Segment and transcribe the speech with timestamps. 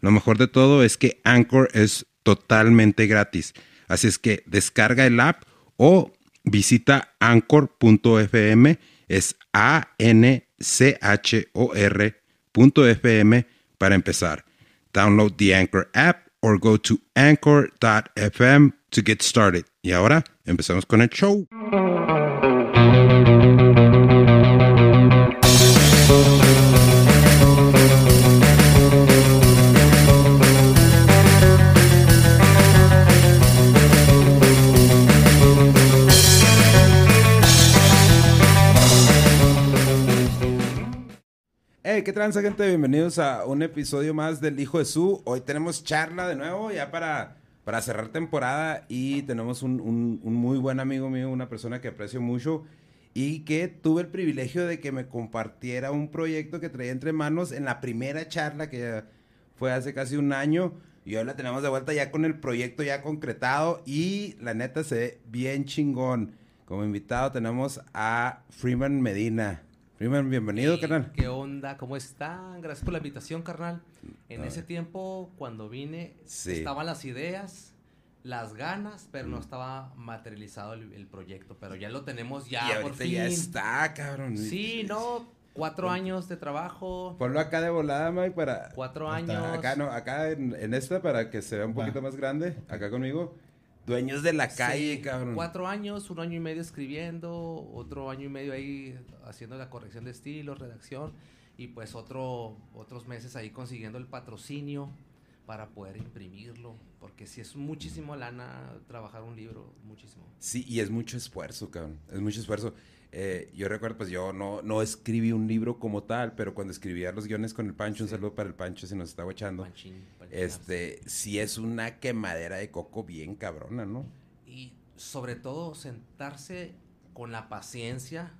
[0.00, 3.54] Lo mejor de todo es que Anchor es totalmente gratis.
[3.88, 5.44] Así es que descarga el app
[5.76, 6.12] o
[6.44, 8.78] visita anchor.fm,
[9.08, 10.46] es A-N-C-H-O-R.fm
[13.78, 14.44] para empezar.
[14.92, 19.64] Download the Anchor app or go to anchor.fm to get started.
[19.82, 21.46] Y ahora empezamos con el show.
[42.00, 42.66] Hey, ¿qué transa, gente?
[42.66, 45.20] Bienvenidos a un episodio más del Hijo de Su.
[45.26, 48.86] Hoy tenemos charla de nuevo, ya para, para cerrar temporada.
[48.88, 52.64] Y tenemos un, un- un muy buen amigo mío, una persona que aprecio mucho.
[53.12, 57.52] Y que tuve el privilegio de que me compartiera un proyecto que traía entre manos
[57.52, 59.04] en la primera charla que
[59.56, 60.72] fue hace casi un año.
[61.04, 63.82] Y hoy la tenemos de vuelta ya con el proyecto ya concretado.
[63.84, 66.32] Y la neta se ve bien chingón.
[66.64, 69.64] Como invitado tenemos a Freeman Medina.
[70.00, 71.12] Freeman, bienvenido, Hey, carnal.
[71.12, 71.76] ¿Qué onda?
[71.76, 72.62] ¿Cómo están?
[72.62, 73.82] Gracias por la invitación, carnal.
[74.30, 76.52] En ese tiempo, cuando vine, Sí.
[76.52, 77.74] estaban las ideas,
[78.22, 81.58] las ganas, pero no estaba materializado el, el proyecto.
[81.60, 83.12] Pero ya lo tenemos ya, y por ahorita fin.
[83.12, 84.38] ya está, cabrón.
[84.38, 85.26] Sí, ¿no?
[85.52, 88.70] Cuatro años de trabajo, Ponlo acá de volada, Mike, para...
[88.74, 89.36] cuatro años.
[89.52, 91.84] Acá, no, acá en, en esta, para que se vea un Va.
[91.84, 92.56] poquito más grande.
[92.70, 93.34] Acá conmigo.
[93.90, 95.34] Dueños de la Sí, calle, cabrón.
[95.34, 100.04] Cuatro años, un año y medio escribiendo, otro año y medio ahí haciendo la corrección
[100.04, 101.12] de estilo, redacción,
[101.58, 104.90] y pues otro, otros meses ahí consiguiendo el patrocinio
[105.44, 110.22] para poder imprimirlo, porque si es muchísimo lana trabajar un libro, muchísimo.
[110.38, 111.98] Sí, y es mucho esfuerzo, cabrón.
[112.12, 112.72] Es mucho esfuerzo.
[113.12, 117.10] Eh, yo recuerdo, pues yo no, no escribí un libro como tal, pero cuando escribía
[117.12, 119.64] los guiones con el Pancho, un saludo para el Pancho si nos está panchinazo.
[120.30, 124.06] Este, sí es una quemadera de coco bien cabrona, ¿no?
[124.46, 126.74] Y sobre todo sentarse
[127.12, 128.32] con la paciencia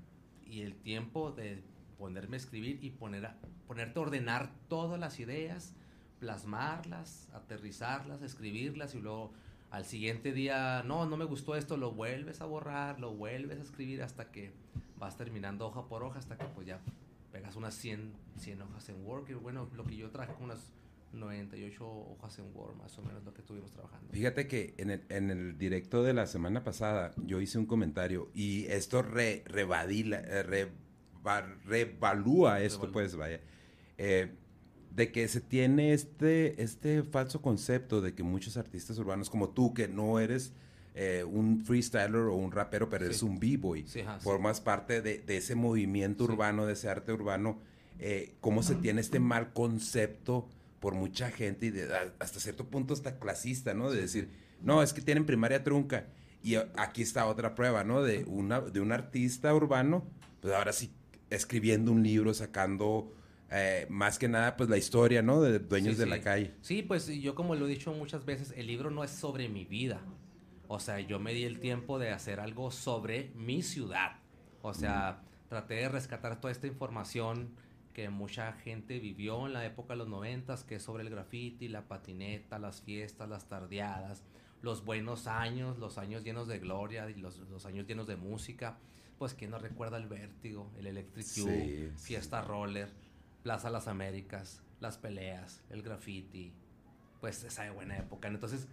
[0.46, 1.62] y el tiempo de
[1.98, 5.74] ponerme a escribir y poner a- ponerte a ordenar todas las ideas,
[6.20, 9.32] plasmarlas, aterrizarlas, escribirlas y luego
[9.70, 13.62] al siguiente día, no, no me gustó esto, lo vuelves a borrar, lo vuelves a
[13.62, 14.52] escribir hasta que
[14.98, 16.80] vas terminando hoja por hoja, hasta que pues ya
[17.32, 20.72] pegas unas 100, 100 hojas en Word, que bueno, lo que yo traje con unas
[21.12, 24.08] 98 hojas en Word, más o menos lo que estuvimos trabajando.
[24.12, 28.30] Fíjate que en el, en el directo de la semana pasada yo hice un comentario
[28.34, 32.92] y esto re, eh, reva- revalúa esto, Revalúa.
[32.92, 33.40] pues vaya.
[33.98, 34.32] Eh,
[34.94, 39.72] de que se tiene este, este falso concepto de que muchos artistas urbanos como tú,
[39.74, 40.52] que no eres
[40.94, 43.24] eh, un freestyler o un rapero, pero eres Sí.
[43.24, 47.58] un b-boy, Sí, formas parte de, de ese movimiento urbano, de ese arte urbano,
[48.00, 50.48] eh, cómo se tiene este mal concepto
[50.80, 53.90] por mucha gente y de- hasta cierto punto hasta clasista, ¿no?
[53.90, 54.30] De decir,
[54.62, 56.06] no, es que tienen primaria trunca.
[56.42, 58.02] Y aquí está otra prueba, ¿no?
[58.02, 60.04] De, una, de un artista urbano,
[60.40, 60.90] pues ahora sí,
[61.28, 63.12] escribiendo un libro, sacando
[63.50, 65.40] eh, más que nada, pues la historia, ¿no?
[65.40, 66.10] De dueños Sí, de sí.
[66.10, 66.54] la calle.
[66.62, 69.64] Sí, pues yo como lo he dicho muchas veces, el libro no es sobre mi
[69.64, 70.00] vida.
[70.68, 74.12] O sea, yo me di el tiempo de hacer algo sobre mi ciudad.
[74.62, 77.50] O sea, traté de rescatar toda esta información
[77.92, 81.66] que mucha gente vivió en la época de los noventas, que es sobre el graffiti,
[81.66, 84.22] la patineta, las fiestas, las tardeadas,
[84.62, 88.78] los buenos años, los años llenos de gloria y los, los años llenos de música.
[89.18, 91.90] Pues quién no recuerda el vértigo, el Electric sí.
[91.96, 92.88] Fiesta Roller,
[93.42, 96.52] Plaza Las Américas, las peleas, el graffiti,
[97.20, 98.28] pues esa de buena época.
[98.28, 98.68] Entonces,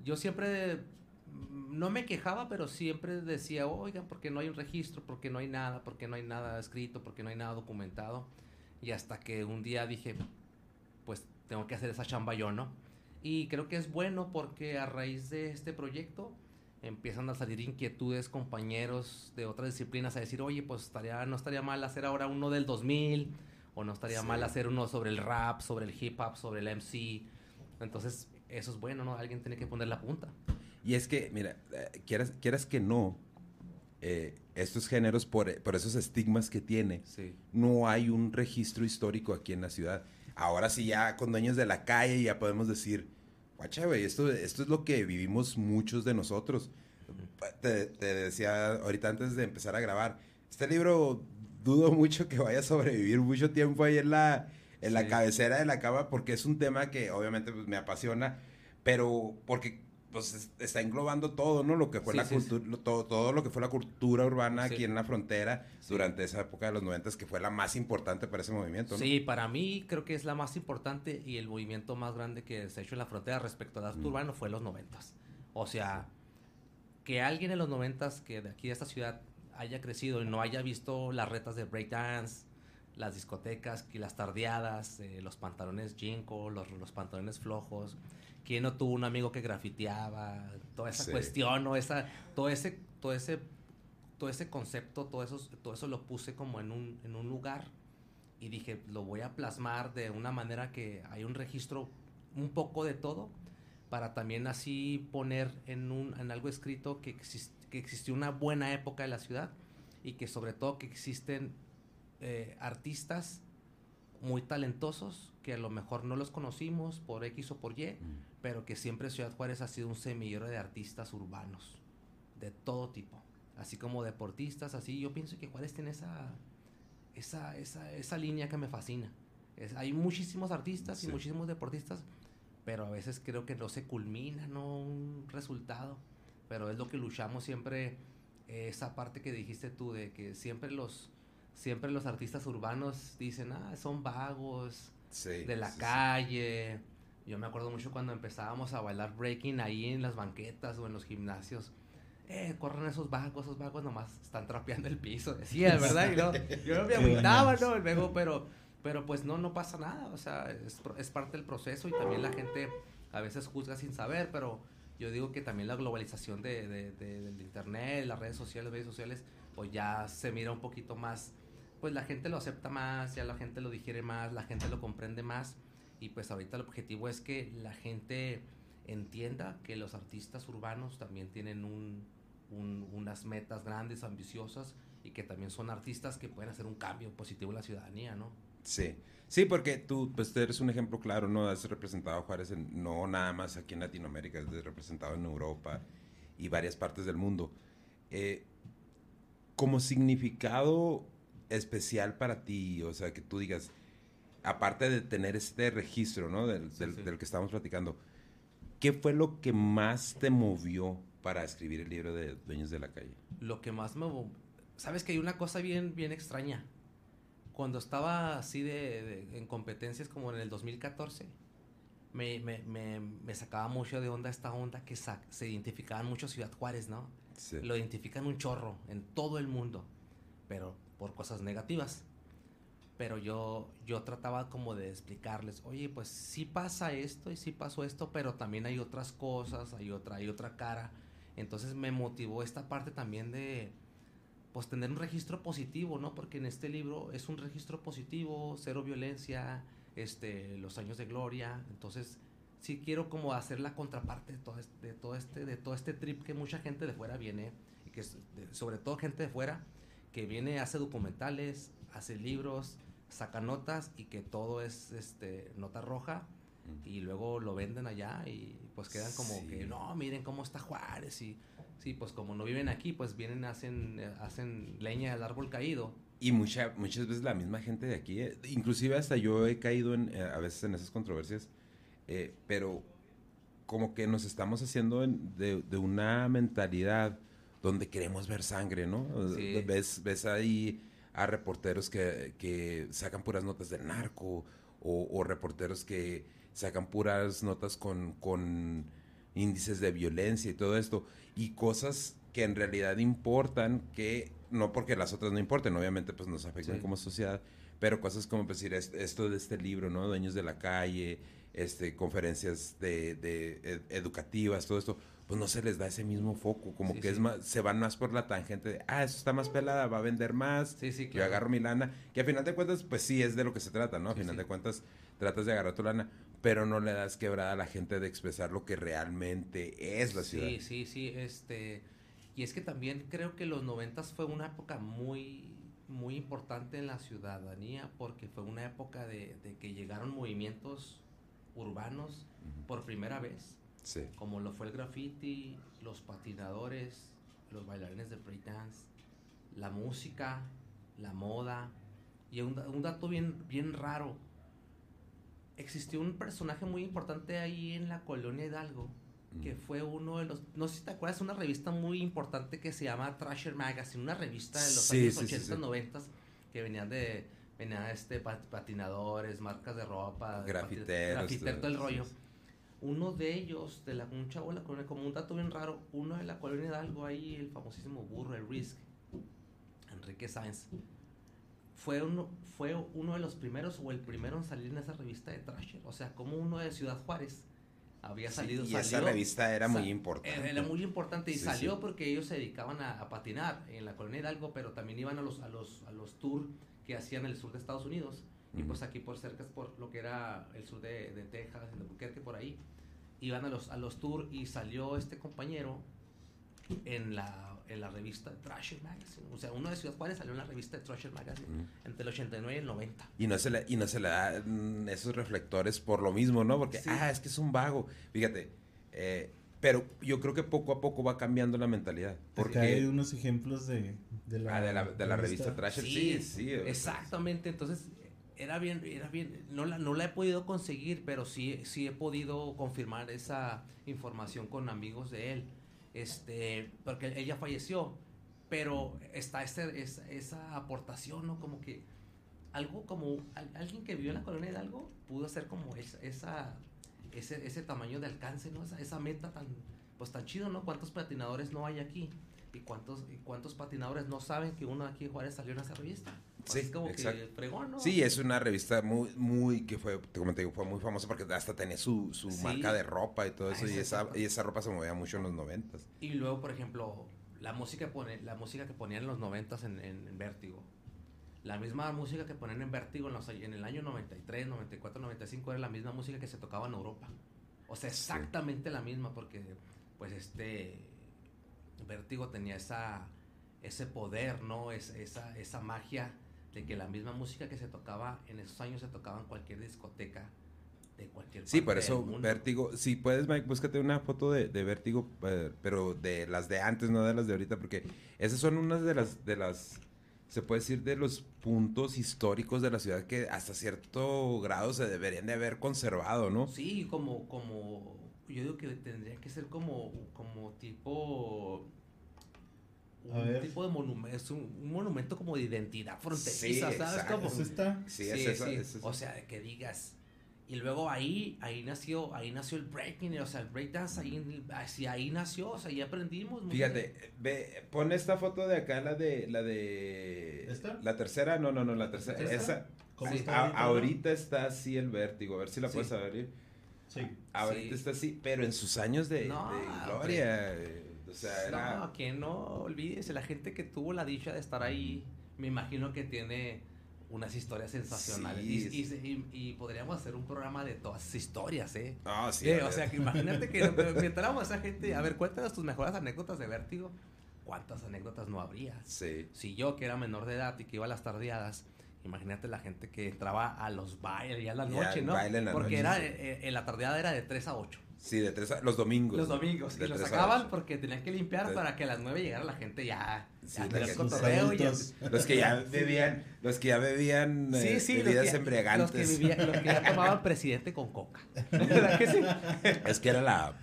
[0.00, 4.54] yo siempre mm, no me quejaba, pero siempre decía, oigan, ¿por qué no hay un
[4.54, 5.02] registro?
[5.02, 5.82] ¿Por qué no hay nada?
[5.82, 7.02] ¿Por qué no hay nada escrito?
[7.02, 8.26] ¿Por qué no hay nada documentado?
[8.80, 10.16] Y hasta que un día dije,
[11.06, 12.72] pues tengo que hacer esa chamba yo, ¿no?
[13.22, 16.32] Y creo que es bueno porque a raíz de este proyecto
[16.82, 21.62] empiezan a salir inquietudes, compañeros de otras disciplinas a decir, oye, pues estaría, no estaría
[21.62, 23.32] mal hacer ahora uno del 2000,
[23.74, 24.26] o no estaría Sí.
[24.26, 27.24] mal hacer uno sobre el rap, sobre el hip hop, sobre el MC.
[27.80, 29.16] Entonces, eso es bueno, ¿no?
[29.16, 30.28] Alguien tiene que poner la punta.
[30.84, 33.16] Y es que, mira, eh, quieras, quieras que no,
[34.00, 37.34] eh, estos géneros, por, por esos estigmas que tiene, Sí.
[37.52, 40.04] no hay un registro histórico aquí en la ciudad.
[40.34, 43.06] ahora sí ya con dueños de la calle ya podemos decir,
[43.58, 46.70] guacha, güey, esto, esto es lo que vivimos muchos de nosotros.
[47.60, 50.18] Te, te decía ahorita antes de empezar a grabar,
[50.50, 51.22] este libro
[51.62, 54.48] dudo mucho que vaya a sobrevivir mucho tiempo ahí en la,
[54.80, 58.38] en la cabecera de la cama porque es un tema que obviamente pues, me apasiona,
[58.82, 59.80] pero porque
[60.12, 61.74] pues está englobando todo, ¿no?
[61.74, 64.94] Lo que fue la cultura, todo, todo, lo que fue la cultura urbana aquí en
[64.94, 68.52] la frontera durante esa época de los noventas que fue la más importante para ese
[68.52, 68.98] movimiento, ¿no?
[68.98, 72.68] Sí, para mí creo que es la más importante y el movimiento más grande que
[72.68, 74.06] se ha hecho en la frontera respecto al arte mm.
[74.06, 75.14] urbano fue los noventas.
[75.54, 76.08] O sea,
[77.04, 79.22] que alguien en los noventas que de aquí de esta ciudad
[79.56, 82.46] haya crecido y no haya visto las retas de breakdance,
[82.96, 87.96] las discotecas, las tardeadas, eh, los pantalones jinko, los, los pantalones flojos,
[88.44, 91.76] quién no tuvo un amigo que grafiteaba, toda esa cuestión, ¿no?
[91.76, 93.40] Esa, todo ese, todo ese,
[94.18, 97.64] todo ese concepto, todo eso, todo eso lo puse como en un, en un lugar
[98.40, 101.88] y dije, lo voy a plasmar de una manera que hay un registro
[102.34, 103.30] un poco de todo
[103.88, 107.16] para también así poner en, un, en algo escrito que,
[107.72, 109.50] que existió una buena época de la ciudad
[110.04, 111.54] y que sobre todo que existen
[112.20, 113.40] eh, artistas
[114.20, 117.96] muy talentosos que a lo mejor no los conocimos por X o por Y, mm.
[118.42, 121.78] pero que siempre Ciudad Juárez ha sido un semillero de artistas urbanos,
[122.38, 123.16] de todo tipo,
[123.56, 125.00] así como deportistas, así.
[125.00, 126.30] Yo pienso que Juárez tiene esa,
[127.14, 129.10] esa, esa, esa línea que me fascina.
[129.56, 132.04] Es, hay muchísimos artistas y muchísimos deportistas,
[132.66, 135.96] pero a veces creo que no se culmina, no un resultado,
[136.52, 137.96] pero es lo que luchamos siempre,
[138.46, 141.10] esa parte que dijiste tú, de que siempre los
[141.54, 144.92] siempre los artistas urbanos dicen, ah, son vagos,
[145.24, 146.78] de la calle.
[147.24, 150.92] Yo me acuerdo mucho cuando empezábamos a bailar breaking ahí en las banquetas o en
[150.92, 151.72] los gimnasios.
[152.28, 155.32] Eh, corren esos vagos, esos vagos nomás están trapeando el piso.
[155.32, 156.12] Decía, ¿verdad?
[156.12, 156.32] Y no,
[156.66, 157.78] yo no me agüitaba, ¿no?
[157.78, 158.46] Luego, pero,
[158.82, 160.10] pero pues no, no pasa nada.
[160.12, 162.68] O sea, es, es parte del proceso y también la gente
[163.10, 164.60] a veces juzga sin saber, pero
[165.02, 168.86] yo digo que también la globalización de, de, del internet, las redes sociales, las redes
[168.86, 171.34] sociales, pues ya se mira un poquito más
[171.82, 174.80] pues la gente lo acepta más, ya la gente lo digiere más, la gente lo
[174.80, 175.56] comprende más
[175.98, 178.44] y pues ahorita el objetivo es que la gente
[178.86, 182.06] entienda que los artistas urbanos también tienen un,
[182.50, 187.50] unas metas grandes, ambiciosas y que también son artistas que pueden hacer un cambio positivo
[187.50, 188.30] en la ciudadanía, ¿no?
[188.62, 188.94] Sí,
[189.32, 191.48] sí, porque tú pues eres un ejemplo claro, ¿no?
[191.48, 195.80] Has representado a Juárez no nada más aquí en Latinoamérica, has representado en Europa
[196.36, 197.50] y varias partes del mundo.
[198.10, 198.44] Eh,
[199.56, 201.06] como significado
[201.56, 202.82] especial para ti?
[202.82, 203.70] O sea, que tú digas,
[204.42, 206.46] aparte de tener este registro, ¿no?
[206.46, 206.70] Del,
[207.18, 207.96] que estamos platicando,
[208.80, 212.88] ¿qué fue lo que más te movió para escribir el libro de Dueños de la
[212.88, 213.14] Calle?
[213.40, 214.06] Lo que más me...
[214.76, 216.64] Sabes que hay una cosa bien, bien extraña.
[217.52, 221.26] Cuando estaba así de, en competencias como en el 2014,
[222.12, 226.52] me, me, me, me, sacaba mucho de onda esta onda que se identificaban mucho Ciudad
[226.52, 227.08] Juárez, ¿no?
[227.62, 229.84] Lo identifican un chorro en todo el mundo.
[230.48, 232.04] Pero por cosas negativas.
[232.96, 237.82] Pero yo, yo trataba como de explicarles, oye, pues sí pasa esto y sí pasó
[237.82, 240.92] esto, pero también hay otras cosas, hay otra, hay otra cara.
[241.36, 243.72] Entonces me motivó esta parte también de,
[244.52, 246.14] pues tener un registro positivo, ¿no?
[246.14, 249.64] Porque en este libro es un registro positivo, cero violencia,
[249.96, 251.64] este, los años de gloria.
[251.70, 252.18] Entonces
[252.60, 255.94] sí quiero como hacer la contraparte de todo este, de todo este, de todo este
[255.94, 257.52] trip que mucha gente de fuera viene,
[257.86, 258.02] y que
[258.52, 259.64] sobre todo gente de fuera,
[260.12, 262.76] que viene, hace documentales, hace libros,
[263.08, 266.26] saca notas y que todo es este nota roja
[266.84, 271.20] y luego lo venden allá y pues quedan como que no, miren cómo está Juárez
[271.22, 271.38] y
[271.82, 275.94] sí, pues como no viven aquí, pues vienen hacen hacen leña del árbol caído.
[276.20, 279.94] Y mucha, muchas veces la misma gente de aquí, eh, inclusive hasta yo he caído
[279.94, 281.48] en, eh, a veces en esas controversias,
[282.06, 282.82] eh, pero
[283.66, 287.18] como que nos estamos haciendo de, de una mentalidad
[287.62, 289.06] donde queremos ver sangre, ¿no?
[289.66, 290.82] Ves, ves ahí
[291.14, 294.44] a reporteros que, sacan puras notas del narco
[294.80, 298.84] o, reporteros que sacan puras notas con, con
[299.34, 304.96] índices de violencia y todo esto y cosas que en realidad importan que no porque
[304.96, 307.40] las otras no importen, obviamente pues nos afectan como sociedad,
[307.80, 310.06] pero cosas como pues, decir esto de este libro, ¿no?
[310.06, 311.18] Dueños de la calle,
[311.54, 316.74] este conferencias de, de educativas, todo esto pues no se les da ese mismo foco,
[316.74, 319.48] como que es más, se van más por la tangente de, ah, eso está más
[319.48, 322.54] pelada, va a vender más, sí, sí, yo agarro mi lana, que a final de
[322.54, 324.10] cuentas, pues sí, es de lo que se trata, ¿no?
[324.10, 324.82] A final de cuentas,
[325.18, 326.10] tratas de agarrar tu lana,
[326.42, 330.22] pero no le das quebrada a la gente de expresar lo que realmente es la
[330.22, 330.48] ciudad.
[330.48, 331.82] Sí, sí, sí, este,
[332.36, 335.48] y es que también creo que los noventas fue una época muy,
[335.88, 341.00] muy importante en la ciudadanía porque fue una época de, de que llegaron movimientos
[341.54, 342.26] urbanos
[342.66, 344.02] por primera vez, Sí.
[344.16, 347.10] como lo fue el graffiti, los patinadores,
[347.50, 348.84] los bailarines de breakdance,
[349.56, 350.42] la música,
[350.98, 351.70] la moda.
[352.30, 354.16] Y un, un dato bien, bien raro,
[355.56, 358.88] existió un personaje muy importante ahí en la colonia Hidalgo,
[359.42, 362.72] que fue uno de los, no sé si te acuerdas, una revista muy importante que
[362.72, 365.60] se llama Trasher Magazine, una revista de los Sí, años sí, sí, 80, sí.
[365.60, 366.00] 90
[366.52, 367.26] que venían de,
[367.58, 370.86] venían este pat- patinadores, marcas de ropa, Grafiteros,
[371.22, 372.04] grafitero, todo el rollo.
[372.82, 375.78] Uno de ellos, de la, un chavo de la colonia, como un dato bien raro,
[375.92, 378.76] uno de la colonia Hidalgo, ahí el famosísimo burro, el Risk,
[379.92, 380.66] Enrique Sáenz,
[381.74, 385.30] fue uno, fue uno de los primeros o el primero en salir en esa revista
[385.30, 385.80] de Thrasher.
[385.84, 387.44] O sea, como uno de Ciudad Juárez
[388.02, 388.64] había Sí, salido.
[388.64, 390.48] y esa revista era muy importante.
[390.50, 391.78] Era muy importante y Sí, salió sí.
[391.80, 395.22] porque ellos se dedicaban a, a patinar en la colonia Hidalgo, pero también iban a
[395.22, 396.46] los, a los, a los tours
[396.86, 398.24] que hacían en el sur de Estados Unidos.
[398.54, 401.80] Y pues aquí por cerca por lo que era el sur de, de Texas, en
[401.80, 402.58] Albuquerque, por ahí.
[403.20, 405.80] Iban a los, a los tours y salió este compañero
[406.84, 409.26] en la, en la revista Thrasher Magazine.
[409.32, 412.08] O sea, uno de Ciudad Juárez salió en la revista de Thrasher Magazine entre el
[412.08, 413.10] 89 y el 90.
[413.18, 416.44] Y no se le, y no se le da mm, esos reflectores por lo mismo,
[416.44, 416.58] ¿no?
[416.58, 416.90] Porque, Sí.
[416.90, 417.86] ah, es que es un vago.
[418.12, 418.50] Fíjate,
[418.92, 422.16] eh, pero yo creo que poco a poco va cambiando la mentalidad.
[422.34, 423.94] Porque hay unos ejemplos de,
[424.26, 426.46] de la, ah, de la, de la revista Trasher, sí, sí.
[426.46, 427.86] sea, Exactamente, entonces
[428.36, 431.92] era bien, era bien, no la, no la he podido conseguir, pero sí, sí he
[431.92, 435.44] podido confirmar esa información con amigos de él,
[435.94, 437.94] este, porque ella falleció,
[438.48, 441.40] pero está ese, esa, esa aportación, ¿no?
[441.40, 441.82] Como que
[442.52, 445.98] algo como, al- alguien que vivió en la colonia de algo pudo hacer como esa,
[446.02, 446.54] esa
[447.12, 448.64] ese, ese tamaño de alcance, ¿no?
[448.64, 449.46] Esa, esa meta tan,
[449.98, 450.64] pues tan chido, ¿no?
[450.64, 452.10] ¿Cuántos patinadores no hay aquí?
[452.54, 455.60] ¿Y cuántos, y cuántos patinadores no saben que uno de aquí de Juárez salió en
[455.60, 456.12] esa revista?
[456.44, 457.20] Pues Sí, es como exacto.
[457.20, 457.80] que fregón, ¿no?
[457.80, 461.54] Sí, es una revista muy, muy, que fue, te digo, fue muy famosa porque hasta
[461.54, 462.42] tenía su, su Sí.
[462.42, 465.16] marca de ropa y todo Ah, eso, y esa, y esa ropa se movía mucho
[465.16, 465.86] en los noventas.
[466.00, 467.06] Y luego, por ejemplo,
[467.40, 470.62] la música, pone, la música que ponían en los noventas en, en, en Vértigo.
[471.44, 475.52] La misma música que ponían en Vértigo en, los, en el año 93, 94, 95
[475.52, 477.08] era la misma música que se tocaba en Europa.
[477.68, 479.42] O sea, exactamente la misma porque,
[479.96, 480.78] pues, este
[481.86, 483.08] Vértigo tenía esa,
[483.62, 484.72] ese poder, ¿no?
[484.72, 486.12] Es, esa, esa magia
[486.54, 489.60] de que la misma música que se tocaba en esos años se tocaba en cualquier
[489.60, 490.28] discoteca
[490.96, 492.04] de cualquier Sí, por eso.
[492.20, 496.60] Vértigo, si puedes, Mike, búscate una foto de, de Vértigo, eh, pero de las de
[496.60, 497.84] antes, no de las de ahorita, porque
[498.18, 499.80] esas son unas de las, de las,
[500.28, 504.86] se puede decir, de los puntos históricos de la ciudad que hasta cierto grado se
[504.86, 506.46] deberían de haber conservado, ¿no?
[506.48, 507.96] Sí, como, como,
[508.28, 511.66] yo digo que tendría que ser como, como tipo,
[513.12, 513.42] A un ver.
[513.42, 517.04] tipo de monumento, es un, un monumento como de identidad Sí, fronteriza, ¿sabes?
[517.04, 517.82] Como- Eso está.
[517.86, 518.54] Sí, sí, es esa- sí.
[518.54, 518.86] es esa.
[518.86, 519.96] O sea, de que digas,
[520.48, 524.86] y luego ahí, ahí nació, ahí nació el breaking, o sea, el breakdance, ahí, así,
[524.86, 526.42] ahí nació, o sea, ahí aprendimos.
[526.42, 526.52] mucho.
[526.54, 530.78] Fíjate, ve, pon esta foto de acá, la de, la de, ¿Esta?
[530.82, 532.34] la tercera, no, no, no, la tercera, ¿Esta?
[532.34, 533.58] esa, ¿Cómo Sí, está a- ahorita?
[533.62, 535.74] ahorita está así el vértigo, a ver si la Sí.
[535.74, 536.30] puedes abrir.
[536.94, 537.00] Sí.
[537.32, 537.74] Ahorita Sí.
[537.74, 540.54] está así, pero en sus años de, No, de gloria.
[540.54, 541.76] eh, O sea, era.
[541.78, 542.32] No, que no
[542.62, 545.04] olvídese, la gente que tuvo la dicha de estar ahí,
[545.38, 546.62] me imagino que tiene
[547.10, 548.42] unas historias sensacionales.
[548.44, 551.98] Sí, y, y se- y- y podríamos hacer un programa de todas esas historias, ¿eh?
[552.06, 552.48] Ah, sí.
[552.48, 553.58] Eh, o sea, que imagínate que
[554.06, 556.90] inventáramos a esa gente, a ver, cuéntanos tus mejores anécdotas de vértigo.
[557.44, 558.80] ¿Cuántas anécdotas no habría?
[558.84, 559.28] Sí.
[559.32, 561.66] Si yo, que era menor de edad y que iba a las tardeadas,
[562.04, 565.12] imagínate la gente que entraba a los bailes ya en la noche, ¿no?
[565.14, 566.02] baile en la Porque noche, era, sí.
[566.04, 567.80] eh, eh, la tardeada era de 3 a 8.
[567.98, 569.16] Sí, de tres a- los domingos.
[569.16, 569.78] Los domingos.
[569.78, 572.20] De Y los a sacaban porque tenían que limpiar De- para que a las 9
[572.20, 573.28] llegara la gente ya.
[573.46, 574.52] Sí, ya Los cotorreo.
[575.08, 578.90] Los que ya bebían, los que ya bebían Sí, eh, los bebidas que, embriagantes.
[578.92, 581.20] Los que, vivían- los que ya tomaban presidente con coca.
[581.52, 582.20] ¿Verdad que sí?
[582.86, 583.54] Es que era la,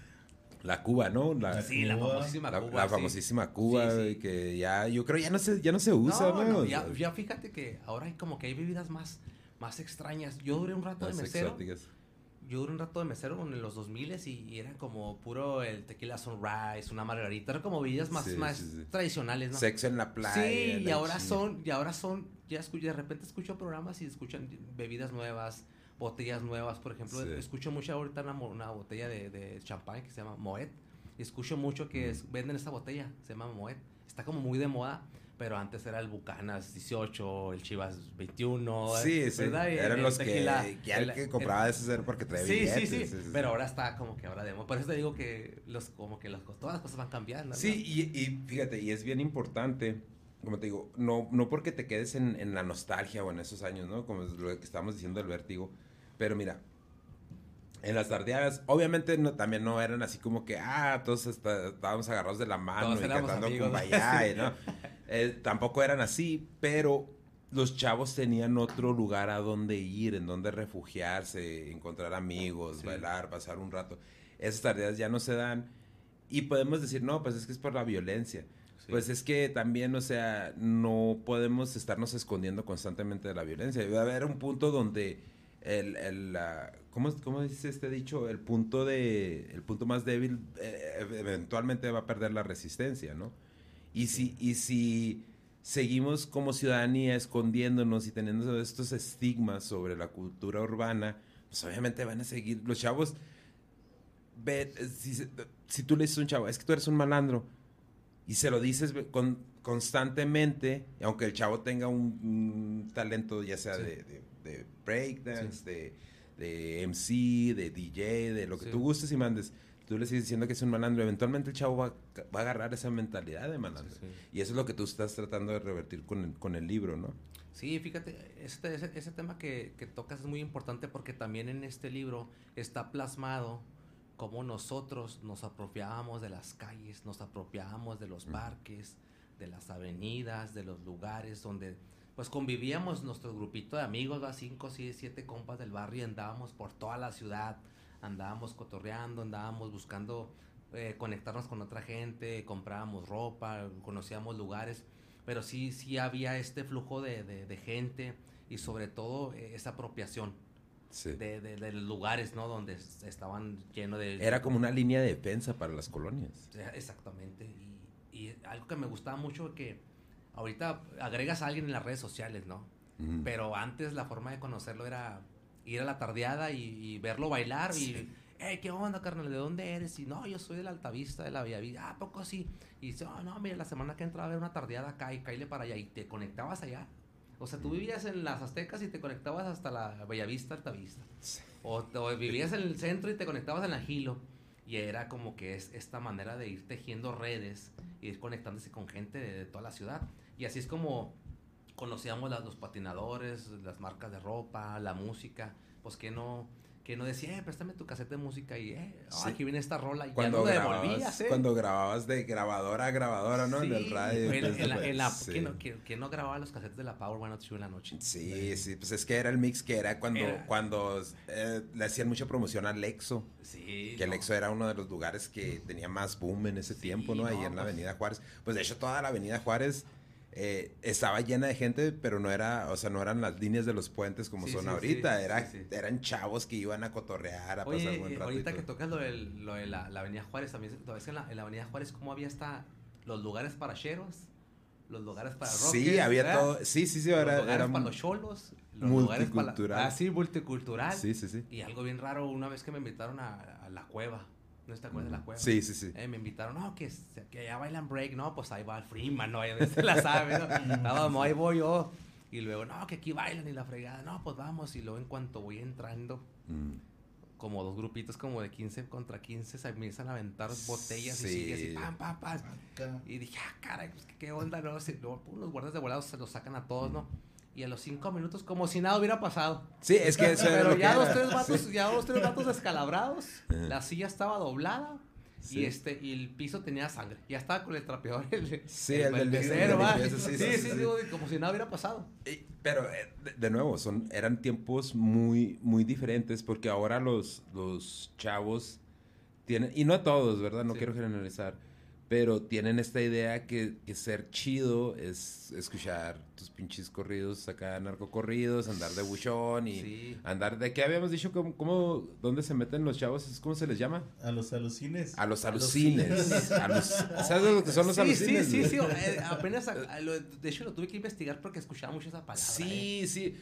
[0.63, 1.33] la Cuba, ¿no?
[1.33, 2.73] La, Sí, la famosísima la- Cuba.
[2.81, 2.95] la sí.
[2.95, 6.65] famosísima Cuba, Sí, que ya, yo creo ya no se, ya no se usa, ¿no?
[6.65, 9.19] ya, fíjate que ahora hay como que hay bebidas más,
[9.59, 10.37] más extrañas.
[10.39, 11.47] Yo duré un rato de mesero.
[11.49, 11.87] exóticas.
[12.47, 15.85] Yo duré un rato de mesero en los 2000 y, y era como puro el
[15.85, 19.57] tequila sunrise, una margarita, era como bebidas más, más tradicionales, ¿no?
[19.59, 20.33] Sexo en la playa.
[20.49, 24.49] Sí, y ahora son, y ahora son, ya escucho, de repente escucho programas y escuchan
[24.75, 25.67] bebidas nuevas,
[25.99, 27.29] botellas nuevas, por ejemplo, Sí.
[27.37, 30.69] escucho mucho ahorita una, una botella de, de champán que se llama Moet,
[31.17, 33.75] y escucho mucho que es- venden esta botella, se llama Moet,
[34.07, 35.01] está como muy de moda,
[35.37, 39.43] pero antes era el Bucanas 18, el Chivas 21, Sí, sí.
[39.43, 39.67] ¿verdad?
[39.69, 42.25] Y el- Eran el los que, tequila, ya el, el- que compraba de ese porque
[42.25, 43.09] traía Sí, sí, billetes.
[43.11, 45.89] sí, pero ahora está como que ahora de moda, por eso te digo que los,
[45.91, 47.49] como que las, todas las cosas van cambiando.
[47.49, 47.55] ¿no?
[47.55, 50.01] Sí, y, y fíjate, y es bien importante
[50.43, 53.61] como te digo, no, no porque te quedes en, en la nostalgia o en esos
[53.61, 54.05] años, ¿no?
[54.05, 55.69] Como lo que estábamos diciendo del vértigo.
[56.19, 56.59] Pero mira,
[57.81, 62.09] en las tardeadas, obviamente no, también no eran así como que, ah, todos está- estábamos
[62.09, 63.69] agarrados de la mano Todos y cantando amigos.
[63.69, 64.53] Kumbaya, ¿no?
[65.07, 67.09] Eh, tampoco eran así, pero
[67.51, 72.85] los chavos tenían otro lugar a donde ir, en donde refugiarse, encontrar amigos, Sí.
[72.85, 73.97] bailar, pasar un rato.
[74.37, 75.71] Esas tareas ya no se dan
[76.29, 78.45] y podemos decir, no, pues es que es por la violencia.
[78.79, 78.87] Sí.
[78.89, 83.81] Pues es que también, o sea, no podemos estarnos escondiendo constantemente de la violencia.
[83.81, 85.23] Debe haber un punto donde
[85.61, 88.29] el, el, la- ¿cómo, ¿cómo dice este dicho?
[88.29, 93.31] El punto de, el punto más débil eh, eventualmente va a perder la resistencia, ¿no?
[93.93, 95.25] Y si, y si
[95.61, 101.17] seguimos como ciudadanía escondiéndonos y teniendo estos estigmas sobre la cultura urbana,
[101.49, 103.15] pues obviamente van a seguir, los chavos,
[104.43, 105.15] ve, si,
[105.67, 107.45] si tú le dices a un chavo, es que tú eres un malandro,
[108.27, 113.75] y se lo dices con, constantemente, aunque el chavo tenga un, un talento ya sea
[113.75, 113.81] Sí.
[113.83, 115.93] de, de, de breakdance, de,
[116.37, 118.71] de MC, de DJ, de lo que Sí.
[118.71, 119.53] tú gustes y mandes,
[119.87, 121.93] tú le sigues diciendo que es un malandro, eventualmente el chavo va,
[122.35, 123.97] va a agarrar esa mentalidad de malandro.
[124.31, 126.95] Y eso es lo que tú estás tratando de revertir con el, con el libro,
[126.97, 127.13] ¿no?
[127.51, 131.63] Sí, fíjate, este, ese, ese tema que, que tocas es muy importante porque también en
[131.63, 133.61] este libro está plasmado
[134.15, 138.95] cómo nosotros nos apropiábamos de las calles, nos apropiábamos de los parques,
[139.39, 141.75] de las avenidas, de los lugares donde
[142.15, 144.33] pues convivíamos nuestro grupito de amigos, ¿va?
[144.33, 147.57] cinco, seis, siete compas del barrio y andábamos por toda la ciudad,
[148.01, 150.29] andábamos cotorreando, andábamos buscando
[150.73, 154.83] eh, conectarnos con otra gente, comprábamos ropa, conocíamos lugares
[155.25, 158.15] pero sí, sí había este flujo de, de- de gente
[158.49, 160.33] y sobre todo eh, esa apropiación
[160.89, 161.11] Sí.
[161.11, 162.47] de, de- lugares, ¿no?
[162.47, 162.73] Donde
[163.05, 164.15] estaban llenos de...
[164.25, 166.49] Era como una línea de defensa para las colonias.
[166.73, 167.47] Exactamente.
[168.11, 169.79] Y, algo que me gustaba mucho que
[170.33, 172.65] ahorita agregas a alguien en las redes sociales, ¿no?
[173.23, 175.21] Pero antes la forma de conocerlo era
[175.63, 177.91] ir a la tardeada y, y verlo bailar Sí.
[177.91, 179.29] y, hey, ¿qué onda, carnal?
[179.29, 179.97] ¿De dónde eres?
[179.99, 181.87] Y no, yo soy de la Altavista, de la Bellavista.
[181.87, 182.49] Ah, ¿a poco sí?
[182.81, 185.19] Y dice, oh, no, mira, la semana que entra a ver una tardeada acá y
[185.19, 186.87] caíle para allá y te conectabas allá.
[187.39, 191.01] O sea, tú vivías en las Aztecas y te conectabas hasta la Bellavista, Altavista.
[191.21, 191.41] Sí.
[191.63, 194.17] O, o vivías en el centro y te conectabas en la Gilo.
[194.69, 199.17] Y era como que es esta manera de ir tejiendo redes, ir conectándose con gente
[199.17, 200.01] de, toda la ciudad.
[200.37, 201.15] Y así es como
[201.75, 205.55] conocíamos las- los patinadores, las marcas de ropa, la música.
[205.81, 206.47] Pues que no,
[206.89, 209.29] que no decía, eh, préstame tu cassette de música y, eh, oh, Sí.
[209.29, 210.07] aquí viene esta rola.
[210.07, 211.25] Y Cuando ya no grababas, devolvías, eh.
[211.27, 213.61] cuando grababas de grabadora a grabadora, ¿no?
[213.61, 214.33] en el radio.
[214.33, 215.31] en, en la, en la- sí.
[215.33, 217.97] ¿quién no, quién- quién no grababa los cassettes de la Power 102 en la noche?
[217.99, 221.85] Sí, sí, pues es que era el mix que era cuando, Era- cuando eh, le
[221.85, 223.23] hacían mucha promoción al Lexo.
[223.43, 223.93] Sí.
[223.95, 224.13] Que no.
[224.13, 227.27] Lexo era uno de los lugares que tenía más boom en ese tiempo, ¿no?
[227.27, 228.21] Ahí en la pues- Avenida Juárez.
[228.43, 229.85] Pues de hecho toda la Avenida Juárez
[230.31, 233.73] eh, estaba llena de gente, pero no era, o sea, no eran las líneas de
[233.73, 235.17] los puentes como Sí, son sí, ahorita.
[235.19, 238.31] sí, era, eran chavos que iban a cotorrear, a pasar Oye, buen eh, rato.
[238.31, 241.07] y ahorita que tocas lo, del- lo de la, la Avenida Juárez, también ¿lo ves
[241.07, 242.65] en la, en la Avenida Juárez cómo había hasta
[243.05, 244.15] los lugares para cheros,
[244.89, 246.39] los lugares para rockers, Sí, había ¿verdad?
[246.39, 246.65] todo.
[246.65, 249.79] Sí, sí, sí, los era, lugares era para los cholos, los lugares para la- multicultural.
[249.87, 250.93] ah, sí, multicultural.
[250.97, 251.43] Sí, sí, sí.
[251.49, 254.25] Y algo bien raro, una vez que me invitaron a, a la cueva,
[254.69, 255.39] ¿no te acuerdas de la cueva?
[255.39, 255.91] Sí, sí, sí.
[255.95, 256.91] Eh, me invitaron, no, que,
[257.31, 260.37] que allá bailan break, no, pues ahí va el Freeman, no, ya se la sabe,
[260.39, 260.45] ¿no?
[260.73, 261.91] Estábamos, ahí voy yo.
[262.31, 264.75] Y luego, no, que aquí bailan y la fregada, no, pues vamos.
[264.75, 266.73] Y luego en cuanto voy entrando, Mm.
[267.37, 271.29] como dos grupitos como de 15 contra 15 se empiezan a aventar botellas y Sí.
[271.29, 272.37] sigue así, pam, pam, pam.
[272.73, 273.01] Acá.
[273.05, 274.79] Y dije, ah, caray, pues, ¿qué, onda, no?
[274.79, 277.07] Si, luego, pum, los guardias de volados se los sacan a todos, ¿no?
[277.55, 279.63] Y a los cinco minutos, como si nada hubiera pasado.
[279.81, 281.33] Sí, es que eso Pero que ya dos, tres Sí.
[281.35, 283.25] vatos, ya dos, tres vatos descalabrados.
[283.49, 284.97] La silla estaba doblada.
[285.41, 285.59] Sí.
[285.61, 287.17] Y este, y el piso tenía sangre.
[287.29, 288.25] Ya estaba con el trapeador.
[288.31, 292.05] El, Sí, el del- mesero, del sí, Sí, sí, digo, como si nada hubiera pasado.
[292.25, 297.41] Y- Pero eh, de, de nuevo, son, eran tiempos muy, muy diferentes porque ahora los,
[297.53, 298.79] los chavos
[299.45, 300.65] tienen, y no todos, ¿verdad?
[300.65, 301.55] No quiero generalizar,
[302.09, 308.67] pero tienen esta idea que, que ser chido es escuchar tus pinches corridos acá, narcocorridos,
[308.67, 310.17] andar de buchón y Sí.
[310.23, 311.31] andar de, ¿qué habíamos dicho?
[311.31, 313.39] ¿Cómo, cómo, dónde se meten los chavos?
[313.43, 314.03] ¿Cómo se les llama?
[314.23, 315.17] A los alucines.
[315.19, 316.51] A los alucines.
[316.51, 318.47] A los, ¿Sabes lo que son los sí, alucines?
[318.47, 318.77] Sí, sí, sí.
[318.77, 322.25] eh, apenas, a- a lo- de hecho, lo tuve que investigar porque escuchaba mucho esa
[322.25, 322.43] palabra.
[322.43, 322.53] eh.
[322.57, 323.35] Sí, sí.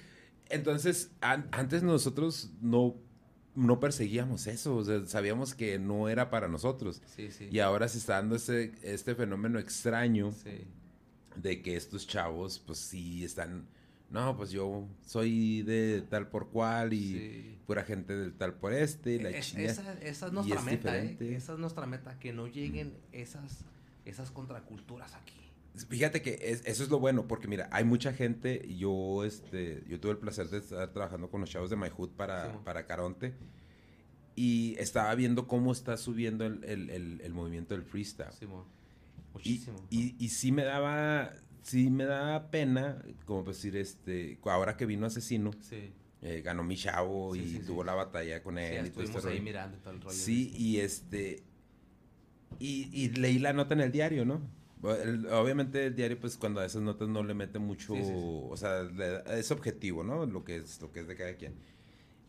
[0.49, 2.95] Entonces, an- antes nosotros no,
[3.58, 7.02] no perseguíamos eso, o sea, sabíamos que no era para nosotros.
[7.15, 7.50] Sí, sí.
[7.52, 10.62] Y ahora se está dando este, este fenómeno extraño Sí.
[11.36, 13.65] de que estos chavos, pues sí, están,
[14.12, 19.13] no, pues yo soy de tal por cual y pura gente del tal por este
[19.15, 21.17] y la Es- esa, esa es nuestra es meta, ¿eh?
[21.20, 23.65] Esa es nuestra meta, que no lleguen esas,
[24.06, 25.34] esas contraculturas aquí.
[25.90, 30.00] Fíjate que es- eso es lo bueno, porque mira, hay mucha gente, yo, este, yo
[30.00, 32.86] tuve el placer de estar trabajando con los chavos de My Hood para, Sí, para
[32.86, 33.34] Caronte,
[34.36, 38.30] y estaba viendo cómo está subiendo el, el- el- el movimiento del freestyle.
[38.42, 38.46] Y,
[39.34, 39.78] Muchísimo.
[39.90, 45.06] y, y sí me daba, sí me daba pena, como decir, este, ahora que vino
[45.06, 45.92] Asesino, sí.
[46.22, 47.66] eh, ganó mi chavo Sí, y sí, sí.
[47.68, 48.88] tuvo la batalla con Sí, él.
[48.88, 49.44] y todo estuvimos este ahí rollo.
[49.44, 50.16] mirando y todo el rollo.
[50.18, 51.44] Sí, y este.
[52.60, 54.42] Y, y leí la nota en el diario, ¿no?
[54.84, 57.94] El- obviamente el diario, pues cuando a esas notas no le mete mucho.
[57.96, 58.13] Sí, sí, sí.
[58.50, 60.26] O sea, le es objetivo, ¿no?
[60.26, 61.56] Lo que es, lo que es de cada quien.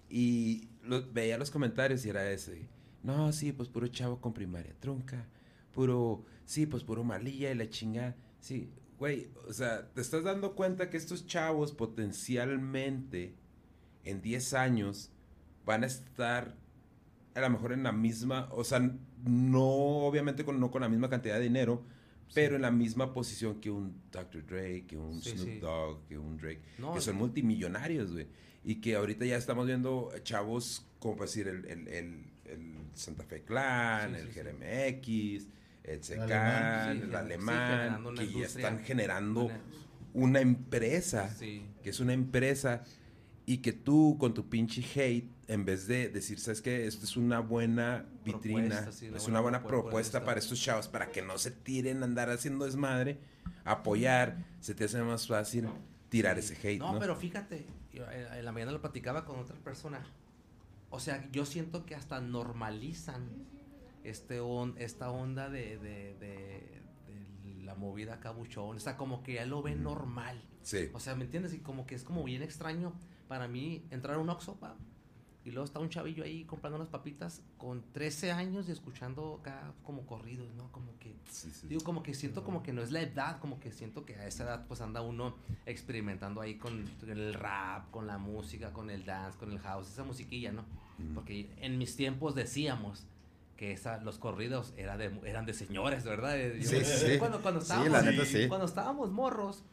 [0.09, 2.67] Y lo- veía los comentarios y era ese.
[3.03, 5.27] No, sí, pues puro chavo con primaria trunca.
[5.73, 6.25] Puro.
[6.47, 8.17] Sí, pues puro malilla y la chingada.
[8.41, 13.35] Sí, güey, o sea, te estás dando cuenta que estos chavos potencialmente
[14.05, 15.11] en 10 años
[15.67, 16.57] van a estar
[17.35, 18.81] a lo mejor en la misma, o sea,
[19.25, 21.85] no obviamente con, no con la misma cantidad de dinero,
[22.35, 24.45] pero en la misma posición que un Dr.
[24.47, 25.61] Dre, que un Sí, Snoop.
[25.61, 28.27] Dogg, que un Drake, No, que son multimillonarios, güey.
[28.65, 33.25] Y que ahorita ya estamos viendo chavos, como para decir, el, el, el, el Santa
[33.25, 34.35] Fe Clan, el sí, sí.
[34.35, 35.49] Jeremy X,
[35.85, 39.51] el Secan, alemán, el alemán, que ya están generando
[40.15, 42.83] Una- empresa que es una empresa
[43.51, 46.87] y que tú con tu pinche hate, en vez de decir, ¿sabes qué?
[46.87, 50.23] Esto es una buena vitrina, Propuesta, sí, una es una buena propuesta.
[50.25, 53.19] para estos chavos, para que no se tiren a andar haciendo desmadre,
[53.65, 55.67] apoyar, se te hace más fácil
[56.11, 56.93] tirar ese hate, ¿no?
[56.93, 60.05] No, pero fíjate, yo, eh, en la mañana lo platicaba con otra persona.
[60.91, 63.29] O sea, yo siento que hasta normalizan
[64.05, 68.77] este on- esta onda de, de, de- de la movida cabuchón.
[68.77, 70.43] O sea, como que ya lo ven normal.
[70.63, 70.89] Sí.
[70.93, 71.53] O sea, ¿me entiendes?
[71.55, 72.93] Y como que es como bien extraño
[73.29, 74.75] para mí entrar a un Oxxo, pa,
[75.45, 79.73] y luego está un chavillo ahí comprando unas papitas con 13 años y escuchando acá
[79.83, 80.71] como corridos, ¿no?
[80.73, 81.69] Como que sí, sí.
[81.69, 84.27] Digo, como que siento como que no es la edad, como que siento que a
[84.27, 89.05] esa edad pues anda uno experimentando ahí con el rap, con la música, con el
[89.07, 90.63] dance, con el house, esa musiquilla, ¿no?
[90.99, 91.15] Mm.
[91.15, 93.07] Porque en mis tiempos decíamos
[93.57, 96.37] que esa, los corridos era de, eran de señores, ¿verdad?
[96.61, 97.19] Yo- Sí.
[97.19, 98.49] Cuando, cuando estábamos, la neta sí.
[98.49, 99.65] cuando estábamos morros,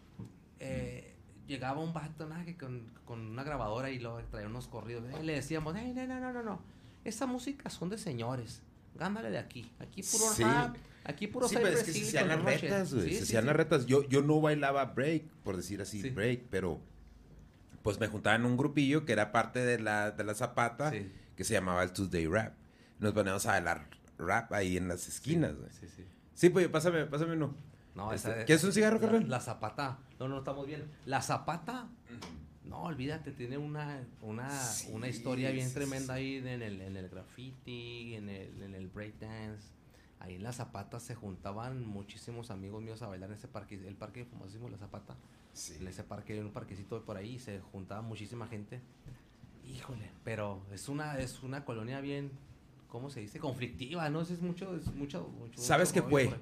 [0.60, 1.15] eh,
[1.48, 5.04] llegaba un vato que con, con una grabadora y luego traía unos corridos.
[5.24, 6.62] le decíamos, "Ey, no, no, no, no, no,
[7.04, 8.62] esa música son de señores.
[8.96, 9.70] Gándale de aquí.
[9.80, 10.44] Aquí puro Sí.
[10.44, 12.58] rap, aquí puro Sí, pero es que se hacían las Roche".
[12.60, 13.10] retas, güey.
[13.10, 13.86] Sí, se hacían las retas.
[13.86, 16.10] Yo, yo no bailaba break, por decir así, Sí.
[16.12, 16.80] break, pero
[17.84, 20.92] pues me juntaba en un grupillo que era parte de la, de la Zapata,
[21.36, 22.54] que se llamaba el Tuesday Rap.
[23.00, 25.70] Nos poníamos a bailar rap ahí en las esquinas, güey.
[25.72, 26.06] Sí, sí.
[26.34, 27.54] Sí, pues pásame, pásame uno.
[27.96, 29.30] No, Este, esa ¿quieres un cigarro, la, carnal?
[29.30, 29.98] la zapata.
[30.20, 30.84] No, no estamos bien.
[31.06, 31.88] La zapata.
[32.66, 36.20] No, olvídate, tiene una, una, Sí, una historia bien sí, tremenda sí.
[36.20, 39.74] ahí en el, en el graffiti, en el, en el breakdance.
[40.20, 43.96] Ahí en la Zapata se juntaban muchísimos amigos míos a bailar en ese parque, el
[43.96, 45.16] parque famosísimo La Zapata.
[45.54, 45.76] Sí.
[45.80, 48.82] En ese parque, en un parquecito por ahí, se juntaba muchísima gente.
[49.68, 52.32] Híjole, pero es una, es una colonia bien,
[52.88, 53.40] ¿cómo se dice?
[53.40, 54.22] Conflictiva, ¿no?
[54.22, 56.34] Es mucho, es mucho, mucho ¿Sabes qué fue?